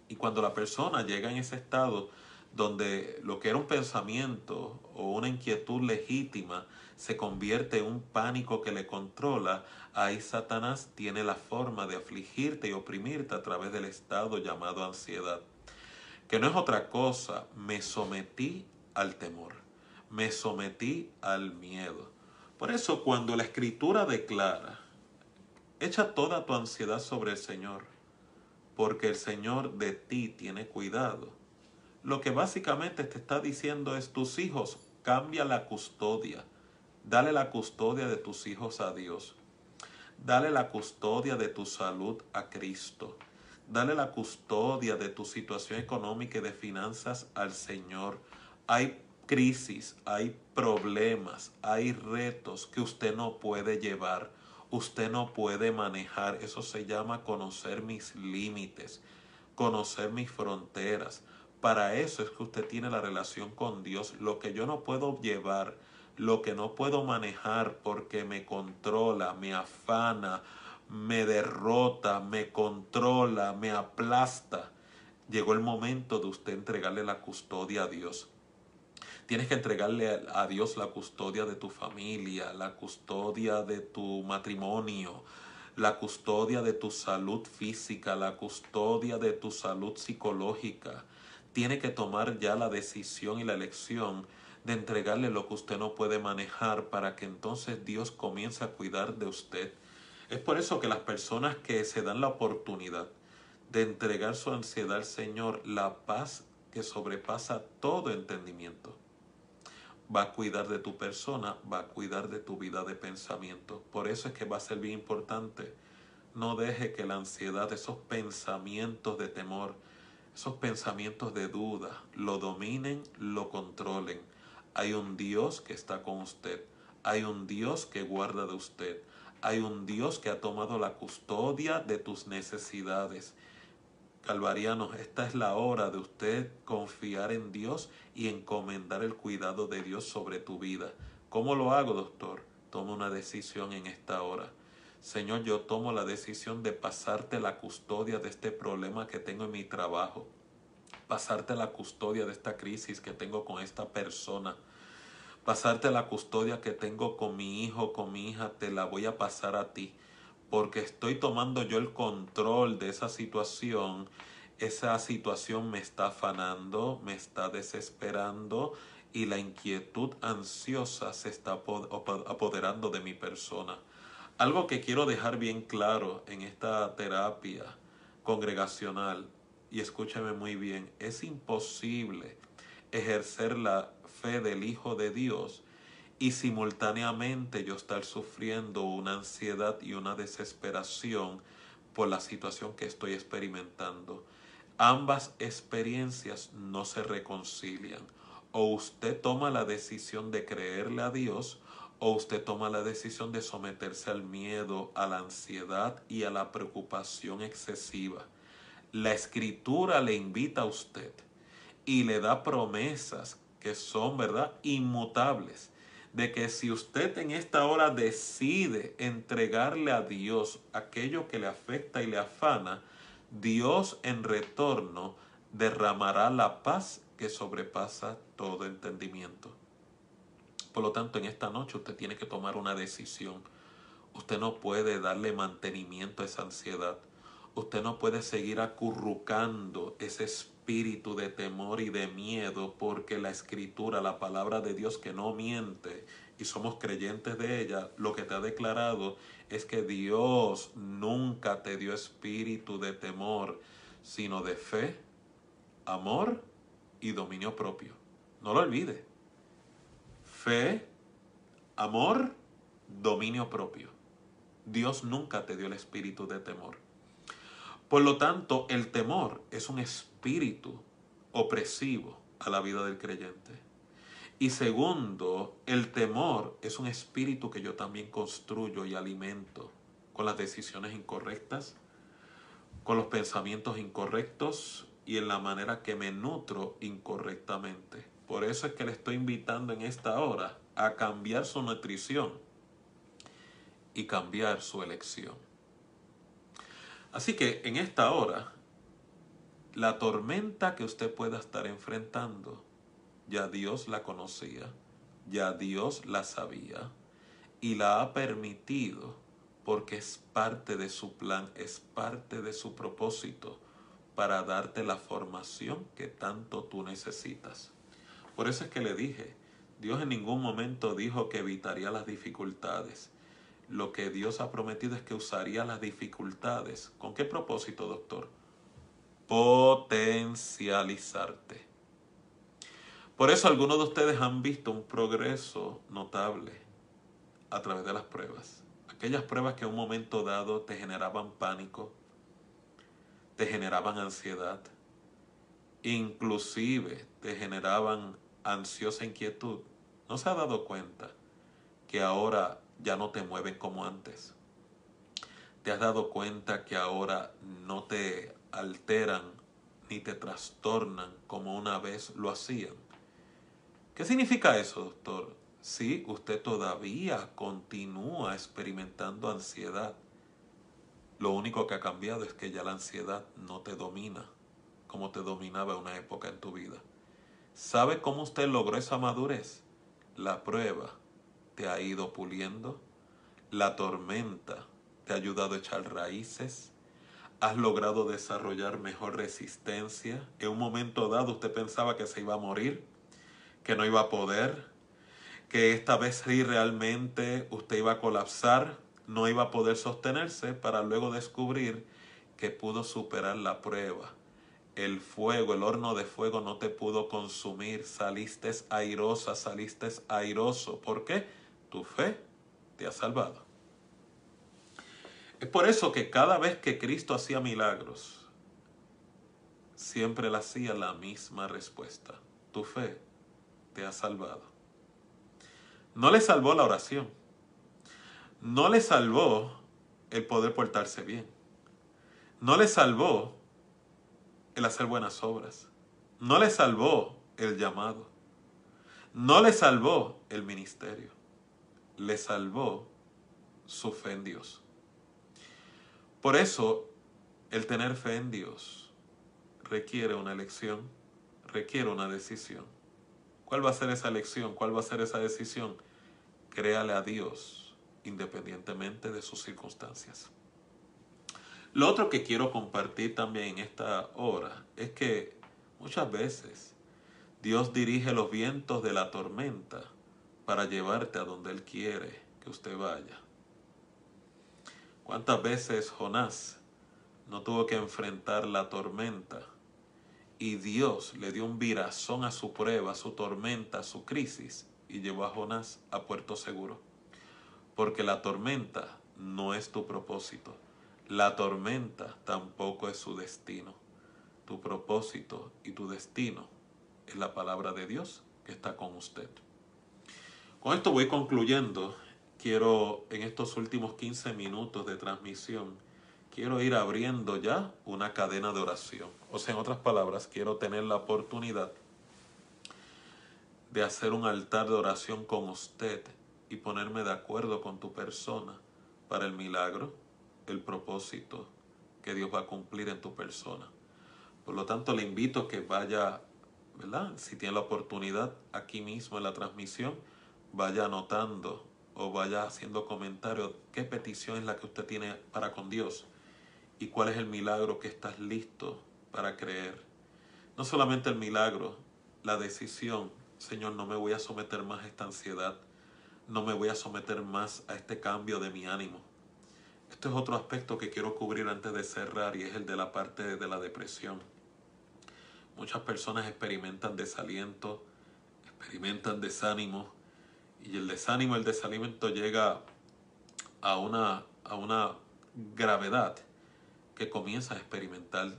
[0.09, 2.11] Y cuando la persona llega en ese estado
[2.55, 6.67] donde lo que era un pensamiento o una inquietud legítima
[7.01, 12.69] se convierte en un pánico que le controla, ahí Satanás tiene la forma de afligirte
[12.69, 15.41] y oprimirte a través del estado llamado ansiedad,
[16.29, 19.55] que no es otra cosa, me sometí al temor,
[20.11, 22.11] me sometí al miedo.
[22.59, 24.79] Por eso cuando la escritura declara,
[25.81, 27.87] echa toda tu ansiedad sobre el Señor,
[28.77, 31.31] porque el Señor de ti tiene cuidado.
[32.03, 36.45] Lo que básicamente te está diciendo es tus hijos, cambia la custodia,
[37.05, 39.35] dale la custodia de tus hijos a Dios.
[40.25, 43.17] Dale la custodia de tu salud a Cristo.
[43.69, 48.19] Dale la custodia de tu situación económica y de finanzas al Señor.
[48.67, 54.31] Hay crisis, hay problemas, hay retos que usted no puede llevar,
[54.71, 56.39] usted no puede manejar.
[56.43, 59.01] Eso se llama conocer mis límites,
[59.55, 61.23] conocer mis fronteras.
[61.61, 64.15] Para eso es que usted tiene la relación con Dios.
[64.19, 65.77] Lo que yo no puedo llevar,
[66.17, 70.43] lo que no puedo manejar porque me controla, me afana,
[70.89, 74.71] me derrota, me controla, me aplasta.
[75.31, 78.29] Llegó el momento de usted entregarle la custodia a Dios.
[79.27, 85.23] Tienes que entregarle a Dios la custodia de tu familia, la custodia de tu matrimonio,
[85.77, 91.05] la custodia de tu salud física, la custodia de tu salud psicológica.
[91.53, 94.27] Tiene que tomar ya la decisión y la elección
[94.65, 99.17] de entregarle lo que usted no puede manejar para que entonces Dios comience a cuidar
[99.17, 99.73] de usted.
[100.29, 103.09] Es por eso que las personas que se dan la oportunidad
[103.71, 108.97] de entregar su ansiedad al Señor, la paz que sobrepasa todo entendimiento,
[110.15, 113.83] va a cuidar de tu persona, va a cuidar de tu vida de pensamiento.
[113.93, 115.73] Por eso es que va a ser bien importante.
[116.35, 119.75] No deje que la ansiedad, esos pensamientos de temor,
[120.35, 124.21] esos pensamientos de duda, lo dominen, lo controlen.
[124.75, 126.65] Hay un Dios que está con usted.
[127.03, 129.03] Hay un Dios que guarda de usted.
[129.43, 133.35] Hay un Dios que ha tomado la custodia de tus necesidades.
[134.23, 139.83] Calvarianos, esta es la hora de usted confiar en Dios y encomendar el cuidado de
[139.83, 140.93] Dios sobre tu vida.
[141.31, 142.43] ¿Cómo lo hago, doctor?
[142.71, 144.53] Toma una decisión en esta hora.
[145.01, 149.51] Señor, yo tomo la decisión de pasarte la custodia de este problema que tengo en
[149.51, 150.29] mi trabajo
[151.11, 154.55] pasarte la custodia de esta crisis que tengo con esta persona,
[155.45, 159.19] pasarte la custodia que tengo con mi hijo, con mi hija, te la voy a
[159.19, 159.93] pasar a ti,
[160.51, 164.09] porque estoy tomando yo el control de esa situación.
[164.61, 168.75] Esa situación me está afanando, me está desesperando
[169.13, 173.79] y la inquietud ansiosa se está apoderando de mi persona.
[174.39, 177.65] Algo que quiero dejar bien claro en esta terapia
[178.23, 179.27] congregacional
[179.71, 182.37] y escúchame muy bien, es imposible
[182.93, 183.93] ejercer la
[184.23, 185.63] fe del Hijo de Dios
[186.19, 191.41] y simultáneamente yo estar sufriendo una ansiedad y una desesperación
[191.95, 194.25] por la situación que estoy experimentando.
[194.77, 198.03] Ambas experiencias no se reconcilian.
[198.53, 201.61] O usted toma la decisión de creerle a Dios
[202.01, 206.51] o usted toma la decisión de someterse al miedo, a la ansiedad y a la
[206.51, 208.27] preocupación excesiva.
[208.93, 211.13] La escritura le invita a usted
[211.85, 215.71] y le da promesas que son, ¿verdad?, inmutables,
[216.13, 222.03] de que si usted en esta hora decide entregarle a Dios aquello que le afecta
[222.03, 222.83] y le afana,
[223.31, 225.15] Dios en retorno
[225.53, 229.53] derramará la paz que sobrepasa todo entendimiento.
[230.73, 233.43] Por lo tanto, en esta noche usted tiene que tomar una decisión.
[234.15, 236.99] Usted no puede darle mantenimiento a esa ansiedad.
[237.55, 244.01] Usted no puede seguir acurrucando ese espíritu de temor y de miedo porque la escritura,
[244.01, 246.07] la palabra de Dios que no miente
[246.39, 249.17] y somos creyentes de ella, lo que te ha declarado
[249.49, 253.61] es que Dios nunca te dio espíritu de temor,
[254.03, 254.97] sino de fe,
[255.85, 256.43] amor
[257.01, 257.95] y dominio propio.
[258.41, 259.11] No lo olvide
[260.41, 260.87] fe,
[261.77, 262.35] amor,
[262.89, 263.91] dominio propio.
[264.65, 266.79] Dios nunca te dio el espíritu de temor.
[267.91, 270.81] Por lo tanto, el temor es un espíritu
[271.33, 273.59] opresivo a la vida del creyente.
[274.39, 279.73] Y segundo, el temor es un espíritu que yo también construyo y alimento
[280.13, 281.75] con las decisiones incorrectas,
[282.85, 288.07] con los pensamientos incorrectos y en la manera que me nutro incorrectamente.
[288.29, 292.35] Por eso es que le estoy invitando en esta hora a cambiar su nutrición
[293.95, 295.50] y cambiar su elección.
[297.13, 298.53] Así que en esta hora,
[299.75, 302.65] la tormenta que usted pueda estar enfrentando,
[303.29, 304.73] ya Dios la conocía,
[305.29, 306.91] ya Dios la sabía
[307.61, 309.17] y la ha permitido
[309.65, 313.59] porque es parte de su plan, es parte de su propósito
[314.15, 317.71] para darte la formación que tanto tú necesitas.
[318.37, 319.37] Por eso es que le dije,
[319.81, 323.11] Dios en ningún momento dijo que evitaría las dificultades.
[323.71, 326.93] Lo que Dios ha prometido es que usaría las dificultades.
[326.99, 328.29] ¿Con qué propósito, doctor?
[329.29, 331.65] Potencializarte.
[333.17, 336.51] Por eso algunos de ustedes han visto un progreso notable
[337.49, 338.65] a través de las pruebas.
[338.89, 341.93] Aquellas pruebas que en un momento dado te generaban pánico,
[343.37, 344.61] te generaban ansiedad,
[345.85, 349.61] inclusive te generaban ansiosa inquietud,
[350.09, 351.13] ¿no se ha dado cuenta
[351.87, 354.35] que ahora ya no te mueven como antes?
[355.63, 357.33] ¿Te has dado cuenta que ahora
[357.67, 359.23] no te alteran
[359.89, 362.75] ni te trastornan como una vez lo hacían?
[363.95, 365.37] ¿Qué significa eso, doctor?
[365.61, 369.95] Si usted todavía continúa experimentando ansiedad,
[371.19, 374.25] lo único que ha cambiado es que ya la ansiedad no te domina
[374.91, 376.77] como te dominaba una época en tu vida.
[377.55, 379.63] ¿Sabe cómo usted logró esa madurez?
[380.17, 380.91] La prueba
[381.61, 382.81] te ha ido puliendo,
[383.51, 384.65] la tormenta
[385.05, 386.73] te ha ayudado a echar raíces,
[387.39, 390.27] has logrado desarrollar mejor resistencia.
[390.39, 392.83] En un momento dado usted pensaba que se iba a morir,
[393.63, 394.69] que no iba a poder,
[395.51, 400.81] que esta vez sí realmente usted iba a colapsar, no iba a poder sostenerse para
[400.81, 401.85] luego descubrir
[402.39, 404.15] que pudo superar la prueba
[404.77, 410.81] el fuego, el horno de fuego no te pudo consumir, saliste airosa, saliste airoso.
[410.81, 411.27] ¿Por qué?
[411.71, 412.21] Tu fe
[412.77, 413.45] te ha salvado.
[415.41, 418.27] Es por eso que cada vez que Cristo hacía milagros,
[419.75, 422.15] siempre le hacía la misma respuesta.
[422.53, 423.01] Tu fe
[423.73, 424.43] te ha salvado.
[425.95, 427.09] No le salvó la oración.
[428.41, 429.61] No le salvó
[430.11, 431.27] el poder portarse bien.
[432.41, 433.37] No le salvó
[434.55, 435.69] el hacer buenas obras.
[436.19, 438.09] No le salvó el llamado.
[439.15, 441.20] No le salvó el ministerio.
[442.01, 442.89] Le salvó
[443.67, 444.63] su fe en Dios.
[446.23, 446.89] Por eso,
[447.51, 448.91] el tener fe en Dios
[449.65, 450.89] requiere una elección,
[451.47, 452.65] requiere una decisión.
[453.45, 454.55] ¿Cuál va a ser esa elección?
[454.55, 455.77] ¿Cuál va a ser esa decisión?
[456.49, 460.31] Créale a Dios independientemente de sus circunstancias.
[461.75, 465.37] Lo otro que quiero compartir también en esta hora es que
[465.79, 466.75] muchas veces
[467.43, 469.85] Dios dirige los vientos de la tormenta
[470.51, 472.11] para llevarte a donde Él quiere
[472.43, 473.21] que usted vaya.
[475.05, 476.59] ¿Cuántas veces Jonás
[477.29, 479.43] no tuvo que enfrentar la tormenta
[480.41, 484.67] y Dios le dio un virazón a su prueba, a su tormenta, a su crisis
[484.89, 486.81] y llevó a Jonás a puerto seguro.
[487.77, 490.57] Porque la tormenta no es tu propósito.
[491.07, 493.73] La tormenta tampoco es su destino.
[494.47, 496.49] Tu propósito y tu destino
[497.07, 499.31] es la palabra de Dios que está con usted.
[500.61, 501.97] Con esto voy concluyendo.
[502.39, 505.75] Quiero en estos últimos 15 minutos de transmisión,
[506.35, 509.09] quiero ir abriendo ya una cadena de oración.
[509.31, 511.73] O sea, en otras palabras, quiero tener la oportunidad
[513.71, 516.03] de hacer un altar de oración con usted
[516.51, 518.53] y ponerme de acuerdo con tu persona
[519.09, 519.95] para el milagro,
[520.47, 521.47] el propósito
[522.03, 523.67] que Dios va a cumplir en tu persona.
[524.45, 526.21] Por lo tanto, le invito a que vaya,
[526.77, 527.13] ¿verdad?
[527.17, 529.95] Si tiene la oportunidad, aquí mismo en la transmisión,
[530.53, 535.71] vaya anotando o vaya haciendo comentarios qué petición es la que usted tiene para con
[535.71, 536.07] Dios
[536.79, 538.81] y cuál es el milagro que estás listo
[539.13, 539.83] para creer.
[540.57, 541.77] No solamente el milagro,
[542.23, 545.59] la decisión, Señor, no me voy a someter más a esta ansiedad,
[546.29, 548.99] no me voy a someter más a este cambio de mi ánimo.
[549.91, 552.93] Este es otro aspecto que quiero cubrir antes de cerrar y es el de la
[552.93, 554.23] parte de la depresión.
[555.57, 557.85] Muchas personas experimentan desaliento,
[558.47, 560.00] experimentan desánimo
[560.65, 562.63] y el desánimo, el desaliento llega
[563.61, 564.97] a una, a una
[565.55, 566.17] gravedad
[566.95, 568.33] que comienza a experimentar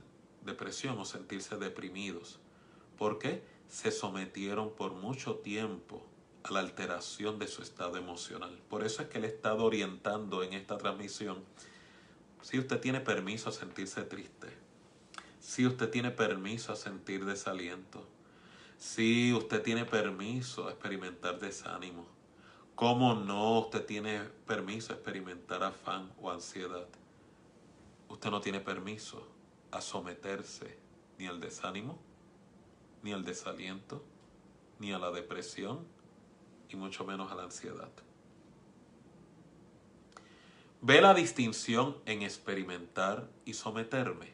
[0.44, 2.38] depresión o sentirse deprimidos.
[2.98, 3.42] ¿Por qué?
[3.68, 6.04] Se sometieron por mucho tiempo
[6.44, 8.58] a la alteración de su estado emocional.
[8.68, 11.38] Por eso es que le he estado orientando en esta transmisión.
[12.42, 14.48] Si usted tiene permiso a sentirse triste,
[15.40, 18.06] si usted tiene permiso a sentir desaliento,
[18.82, 22.04] si usted tiene permiso a experimentar desánimo,
[22.74, 26.88] ¿cómo no usted tiene permiso a experimentar afán o ansiedad?
[28.08, 29.24] Usted no tiene permiso
[29.70, 30.76] a someterse
[31.16, 31.96] ni al desánimo,
[33.04, 34.02] ni al desaliento,
[34.80, 35.86] ni a la depresión,
[36.68, 37.92] y mucho menos a la ansiedad.
[40.80, 44.32] Ve la distinción en experimentar y someterme.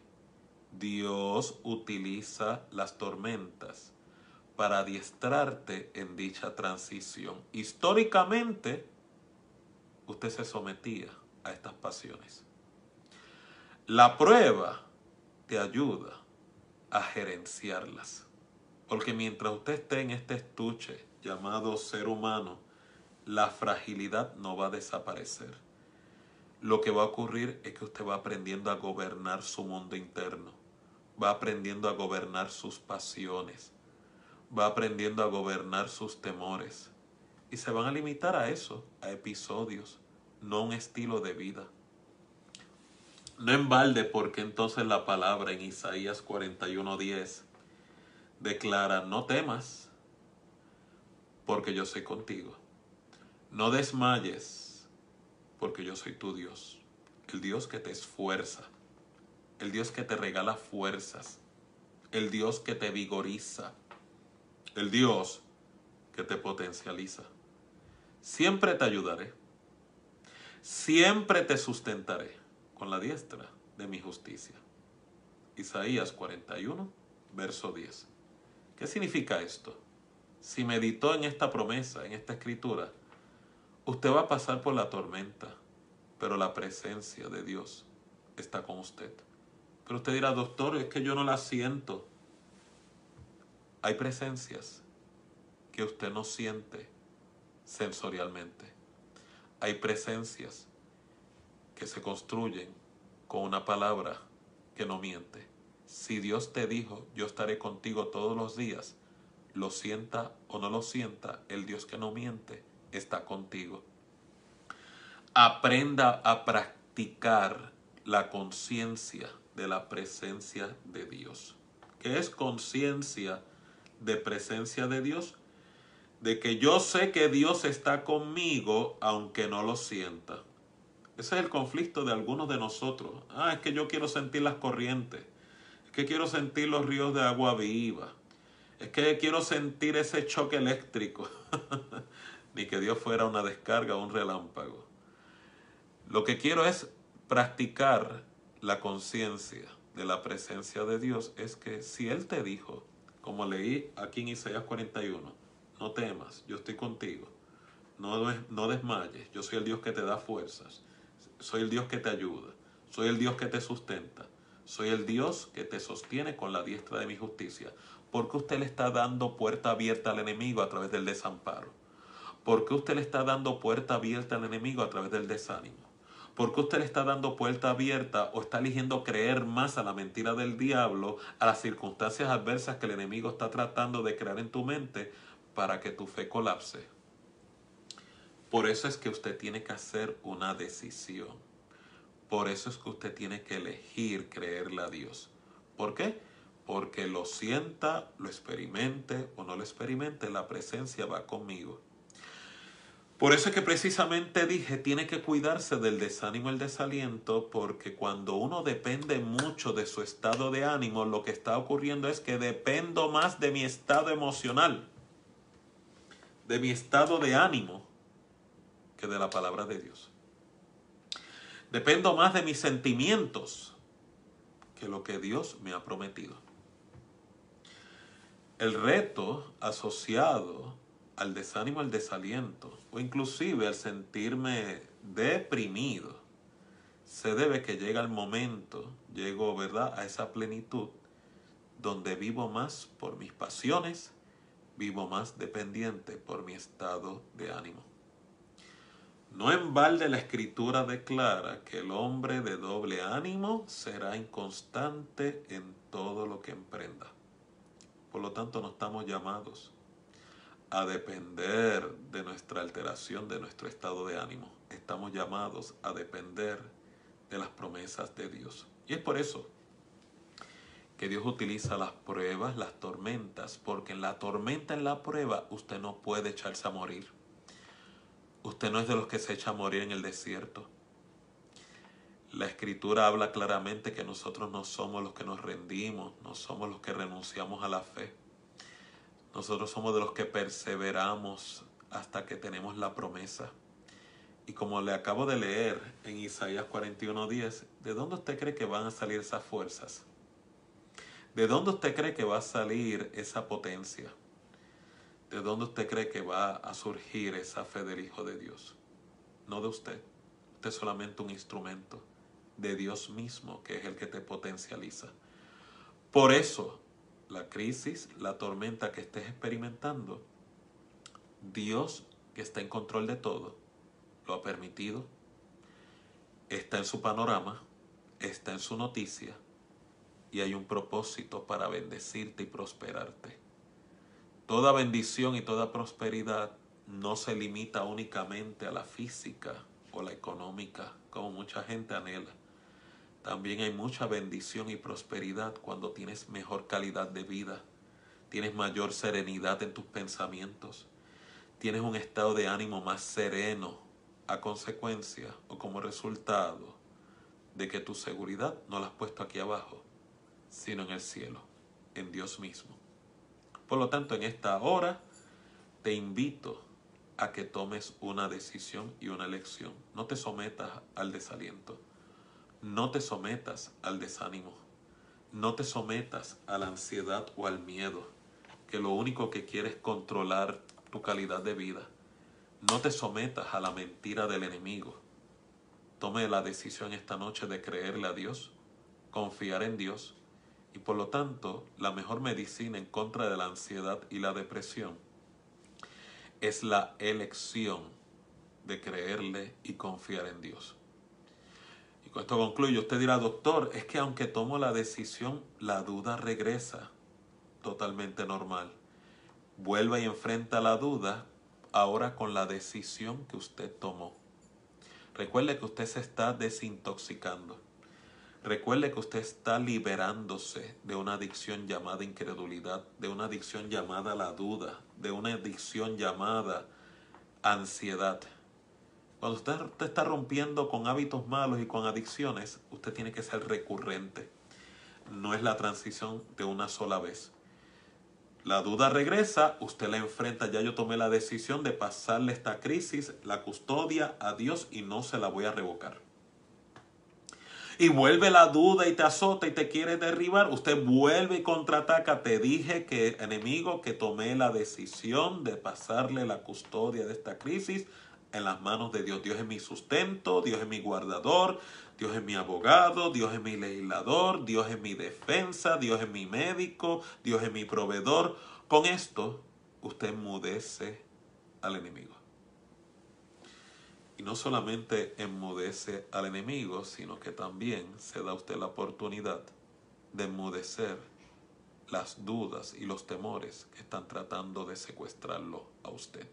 [0.72, 3.92] Dios utiliza las tormentas
[4.59, 7.36] para adiestrarte en dicha transición.
[7.52, 8.84] Históricamente,
[10.09, 11.06] usted se sometía
[11.44, 12.42] a estas pasiones.
[13.86, 14.80] La prueba
[15.46, 16.12] te ayuda
[16.90, 18.26] a gerenciarlas.
[18.88, 22.59] Porque mientras usted esté en este estuche llamado ser humano,
[23.26, 25.56] la fragilidad no va a desaparecer.
[26.62, 30.50] Lo que va a ocurrir es que usted va aprendiendo a gobernar su mundo interno,
[31.22, 33.70] va aprendiendo a gobernar sus pasiones,
[34.57, 36.90] va aprendiendo a gobernar sus temores.
[37.51, 39.99] Y se van a limitar a eso, a episodios,
[40.42, 41.66] no a un estilo de vida.
[43.38, 47.42] No en balde porque entonces la palabra en Isaías 41:10
[48.40, 49.88] declara, no temas,
[51.46, 52.57] porque yo soy contigo.
[53.51, 54.86] No desmayes,
[55.59, 56.78] porque yo soy tu Dios.
[57.32, 58.64] El Dios que te esfuerza,
[59.59, 61.38] el Dios que te regala fuerzas,
[62.12, 63.72] el Dios que te vigoriza,
[64.75, 65.41] el Dios
[66.14, 67.25] que te potencializa.
[68.21, 69.33] Siempre te ayudaré,
[70.62, 72.37] siempre te sustentaré
[72.75, 74.57] con la diestra de mi justicia.
[75.57, 76.89] Isaías 41,
[77.35, 78.07] verso 10.
[78.77, 79.77] ¿Qué significa esto?
[80.41, 82.91] si meditó en esta promesa, en esta escritura,
[83.85, 85.49] usted va a pasar por la tormenta,
[86.19, 87.85] pero la presencia de Dios
[88.37, 89.12] está con usted.
[89.85, 92.07] Pero usted dirá, doctor, es que yo no la siento.
[93.81, 94.83] Hay presencias
[95.70, 96.89] que usted no siente
[97.64, 98.72] sensorialmente.
[99.61, 100.66] Hay presencias
[101.76, 102.68] que se construyen
[103.29, 104.20] con una palabra
[104.74, 105.47] que no miente.
[105.87, 108.97] Si Dios te dijo, yo estaré contigo todos los días,
[109.55, 113.85] lo sienta o no lo sienta, el Dios que no miente está contigo.
[115.35, 117.72] Aprenda a practicar
[118.05, 121.55] la conciencia de la presencia de Dios.
[122.01, 123.43] ¿Qué es conciencia
[124.01, 125.34] de presencia de Dios?
[126.20, 130.42] De que yo sé que Dios está conmigo aunque no lo sienta.
[131.16, 133.12] Ese es el conflicto de algunos de nosotros.
[133.30, 135.22] Ah, es que yo quiero sentir las corrientes.
[135.86, 138.12] Es que quiero sentir los ríos de agua viva.
[138.78, 141.28] Es que quiero sentir ese choque eléctrico.
[142.55, 144.84] Ni que Dios fuera una descarga o un relámpago.
[146.09, 146.88] Lo que quiero es
[147.26, 148.22] practicar
[148.61, 151.32] la conciencia de la presencia de Dios.
[151.36, 152.86] Es que si Él te dijo,
[153.29, 155.20] como leí aquí en Isaías 41,
[155.79, 157.29] no temas, yo estoy contigo.
[157.99, 160.83] No, no desmayes, yo soy el Dios que te da fuerzas.
[161.39, 162.55] Soy el Dios que te ayuda.
[162.89, 164.24] Soy el Dios que te sustenta.
[164.64, 167.70] Soy el Dios que te sostiene con la diestra de mi justicia.
[168.11, 171.70] ¿Por qué usted le está dando puerta abierta al enemigo a través del desamparo?
[172.45, 175.88] ¿Por qué usted le está dando puerta abierta al enemigo a través del desánimo?
[176.39, 179.93] ¿Por qué usted le está dando puerta abierta o está eligiendo creer más a la
[179.93, 184.49] mentira del diablo, a las circunstancias adversas que el enemigo está tratando de crear en
[184.49, 185.12] tu mente
[185.57, 186.86] para que tu fe colapse?
[188.53, 191.36] Por eso es que usted tiene que hacer una decisión.
[192.28, 195.30] Por eso es que usted tiene que elegir creerle a Dios.
[195.76, 196.20] ¿Por qué?
[196.66, 201.80] Porque lo sienta, lo experimente o no lo experimente, la presencia va conmigo.
[203.19, 207.97] Por eso es que precisamente dije, tiene que cuidarse del desánimo y el desaliento, porque
[207.97, 212.39] cuando uno depende mucho de su estado de ánimo, lo que está ocurriendo es que
[212.39, 214.89] dependo más de mi estado emocional,
[216.47, 217.85] de mi estado de ánimo,
[218.97, 220.11] que de la palabra de Dios.
[221.73, 223.75] Dependo más de mis sentimientos
[224.79, 226.37] que lo que Dios me ha prometido.
[228.59, 230.75] El reto asociado
[231.19, 236.16] al desánimo, al desaliento, o inclusive al sentirme deprimido,
[237.05, 240.89] se debe que llega el momento, llego, ¿verdad?, a esa plenitud
[241.79, 244.12] donde vivo más por mis pasiones,
[244.77, 247.83] vivo más dependiente por mi estado de ánimo.
[249.33, 255.75] No en balde la escritura declara que el hombre de doble ánimo será inconstante en
[255.91, 257.07] todo lo que emprenda.
[258.11, 259.73] Por lo tanto, no estamos llamados
[260.71, 264.53] a depender de nuestra alteración, de nuestro estado de ánimo.
[264.71, 266.61] Estamos llamados a depender
[267.31, 268.66] de las promesas de Dios.
[268.87, 269.49] Y es por eso
[270.99, 275.79] que Dios utiliza las pruebas, las tormentas, porque en la tormenta, en la prueba, usted
[275.79, 277.09] no puede echarse a morir.
[278.43, 280.69] Usted no es de los que se echa a morir en el desierto.
[282.33, 286.81] La escritura habla claramente que nosotros no somos los que nos rendimos, no somos los
[286.81, 288.12] que renunciamos a la fe.
[289.39, 293.53] Nosotros somos de los que perseveramos hasta que tenemos la promesa.
[294.49, 298.86] Y como le acabo de leer en Isaías 41:10, ¿de dónde usted cree que van
[298.86, 300.03] a salir esas fuerzas?
[301.36, 304.12] ¿De dónde usted cree que va a salir esa potencia?
[305.30, 308.74] ¿De dónde usted cree que va a surgir esa fe del Hijo de Dios?
[309.47, 310.03] No de usted.
[310.57, 312.03] Usted es solamente un instrumento
[312.57, 315.07] de Dios mismo, que es el que te potencializa.
[316.11, 316.80] Por eso
[317.29, 320.22] la crisis, la tormenta que estés experimentando,
[321.53, 322.05] Dios,
[322.35, 323.57] que está en control de todo,
[324.26, 325.05] lo ha permitido,
[326.49, 327.62] está en su panorama,
[328.20, 329.35] está en su noticia
[330.31, 333.39] y hay un propósito para bendecirte y prosperarte.
[334.47, 336.53] Toda bendición y toda prosperidad
[336.87, 339.55] no se limita únicamente a la física
[339.93, 342.38] o la económica, como mucha gente anhela.
[343.23, 347.62] También hay mucha bendición y prosperidad cuando tienes mejor calidad de vida,
[348.31, 350.87] tienes mayor serenidad en tus pensamientos,
[351.59, 353.79] tienes un estado de ánimo más sereno
[354.27, 356.77] a consecuencia o como resultado
[357.55, 359.83] de que tu seguridad no la has puesto aquí abajo,
[360.49, 361.43] sino en el cielo,
[361.95, 362.77] en Dios mismo.
[363.66, 365.01] Por lo tanto, en esta hora
[365.83, 366.62] te invito
[367.16, 369.73] a que tomes una decisión y una elección.
[369.95, 371.79] No te sometas al desaliento
[372.62, 374.52] no te sometas al desánimo.
[375.32, 378.09] No te sometas a la ansiedad o al miedo,
[378.68, 381.86] que lo único que quiere es controlar tu calidad de vida.
[382.68, 385.00] No te sometas a la mentira del enemigo.
[386.00, 388.50] Tome la decisión esta noche de creerle a Dios,
[389.11, 390.14] confiar en Dios
[390.74, 394.96] y por lo tanto la mejor medicina en contra de la ansiedad y la depresión
[396.40, 397.82] es la elección
[398.64, 400.78] de creerle y confiar en Dios.
[402.19, 402.81] Esto concluyo.
[402.81, 406.91] Usted dirá, doctor, es que aunque tomo la decisión, la duda regresa
[407.62, 408.73] totalmente normal.
[409.57, 411.27] Vuelva y enfrenta la duda
[411.71, 414.16] ahora con la decisión que usted tomó.
[415.14, 417.61] Recuerde que usted se está desintoxicando.
[418.43, 424.33] Recuerde que usted está liberándose de una adicción llamada incredulidad, de una adicción llamada la
[424.33, 426.66] duda, de una adicción llamada
[427.43, 428.21] ansiedad.
[429.21, 434.31] Cuando usted está rompiendo con hábitos malos y con adicciones, usted tiene que ser recurrente.
[435.11, 437.33] No es la transición de una sola vez.
[438.45, 440.51] La duda regresa, usted la enfrenta.
[440.51, 445.03] Ya yo tomé la decisión de pasarle esta crisis, la custodia a Dios y no
[445.03, 445.99] se la voy a revocar.
[447.81, 450.49] Y vuelve la duda y te azota y te quiere derribar.
[450.51, 452.23] Usted vuelve y contraataca.
[452.23, 457.87] Te dije que enemigo que tomé la decisión de pasarle la custodia de esta crisis
[458.33, 459.22] en las manos de Dios.
[459.22, 461.61] Dios es mi sustento, Dios es mi guardador,
[461.99, 466.26] Dios es mi abogado, Dios es mi legislador, Dios es mi defensa, Dios es mi
[466.26, 468.37] médico, Dios es mi proveedor.
[468.68, 469.43] Con esto
[469.83, 471.03] usted mudece
[471.62, 472.14] al enemigo.
[474.16, 479.43] Y no solamente enmudece al enemigo, sino que también se da a usted la oportunidad
[480.12, 480.99] de enmudecer
[481.89, 486.29] las dudas y los temores que están tratando de secuestrarlo a usted.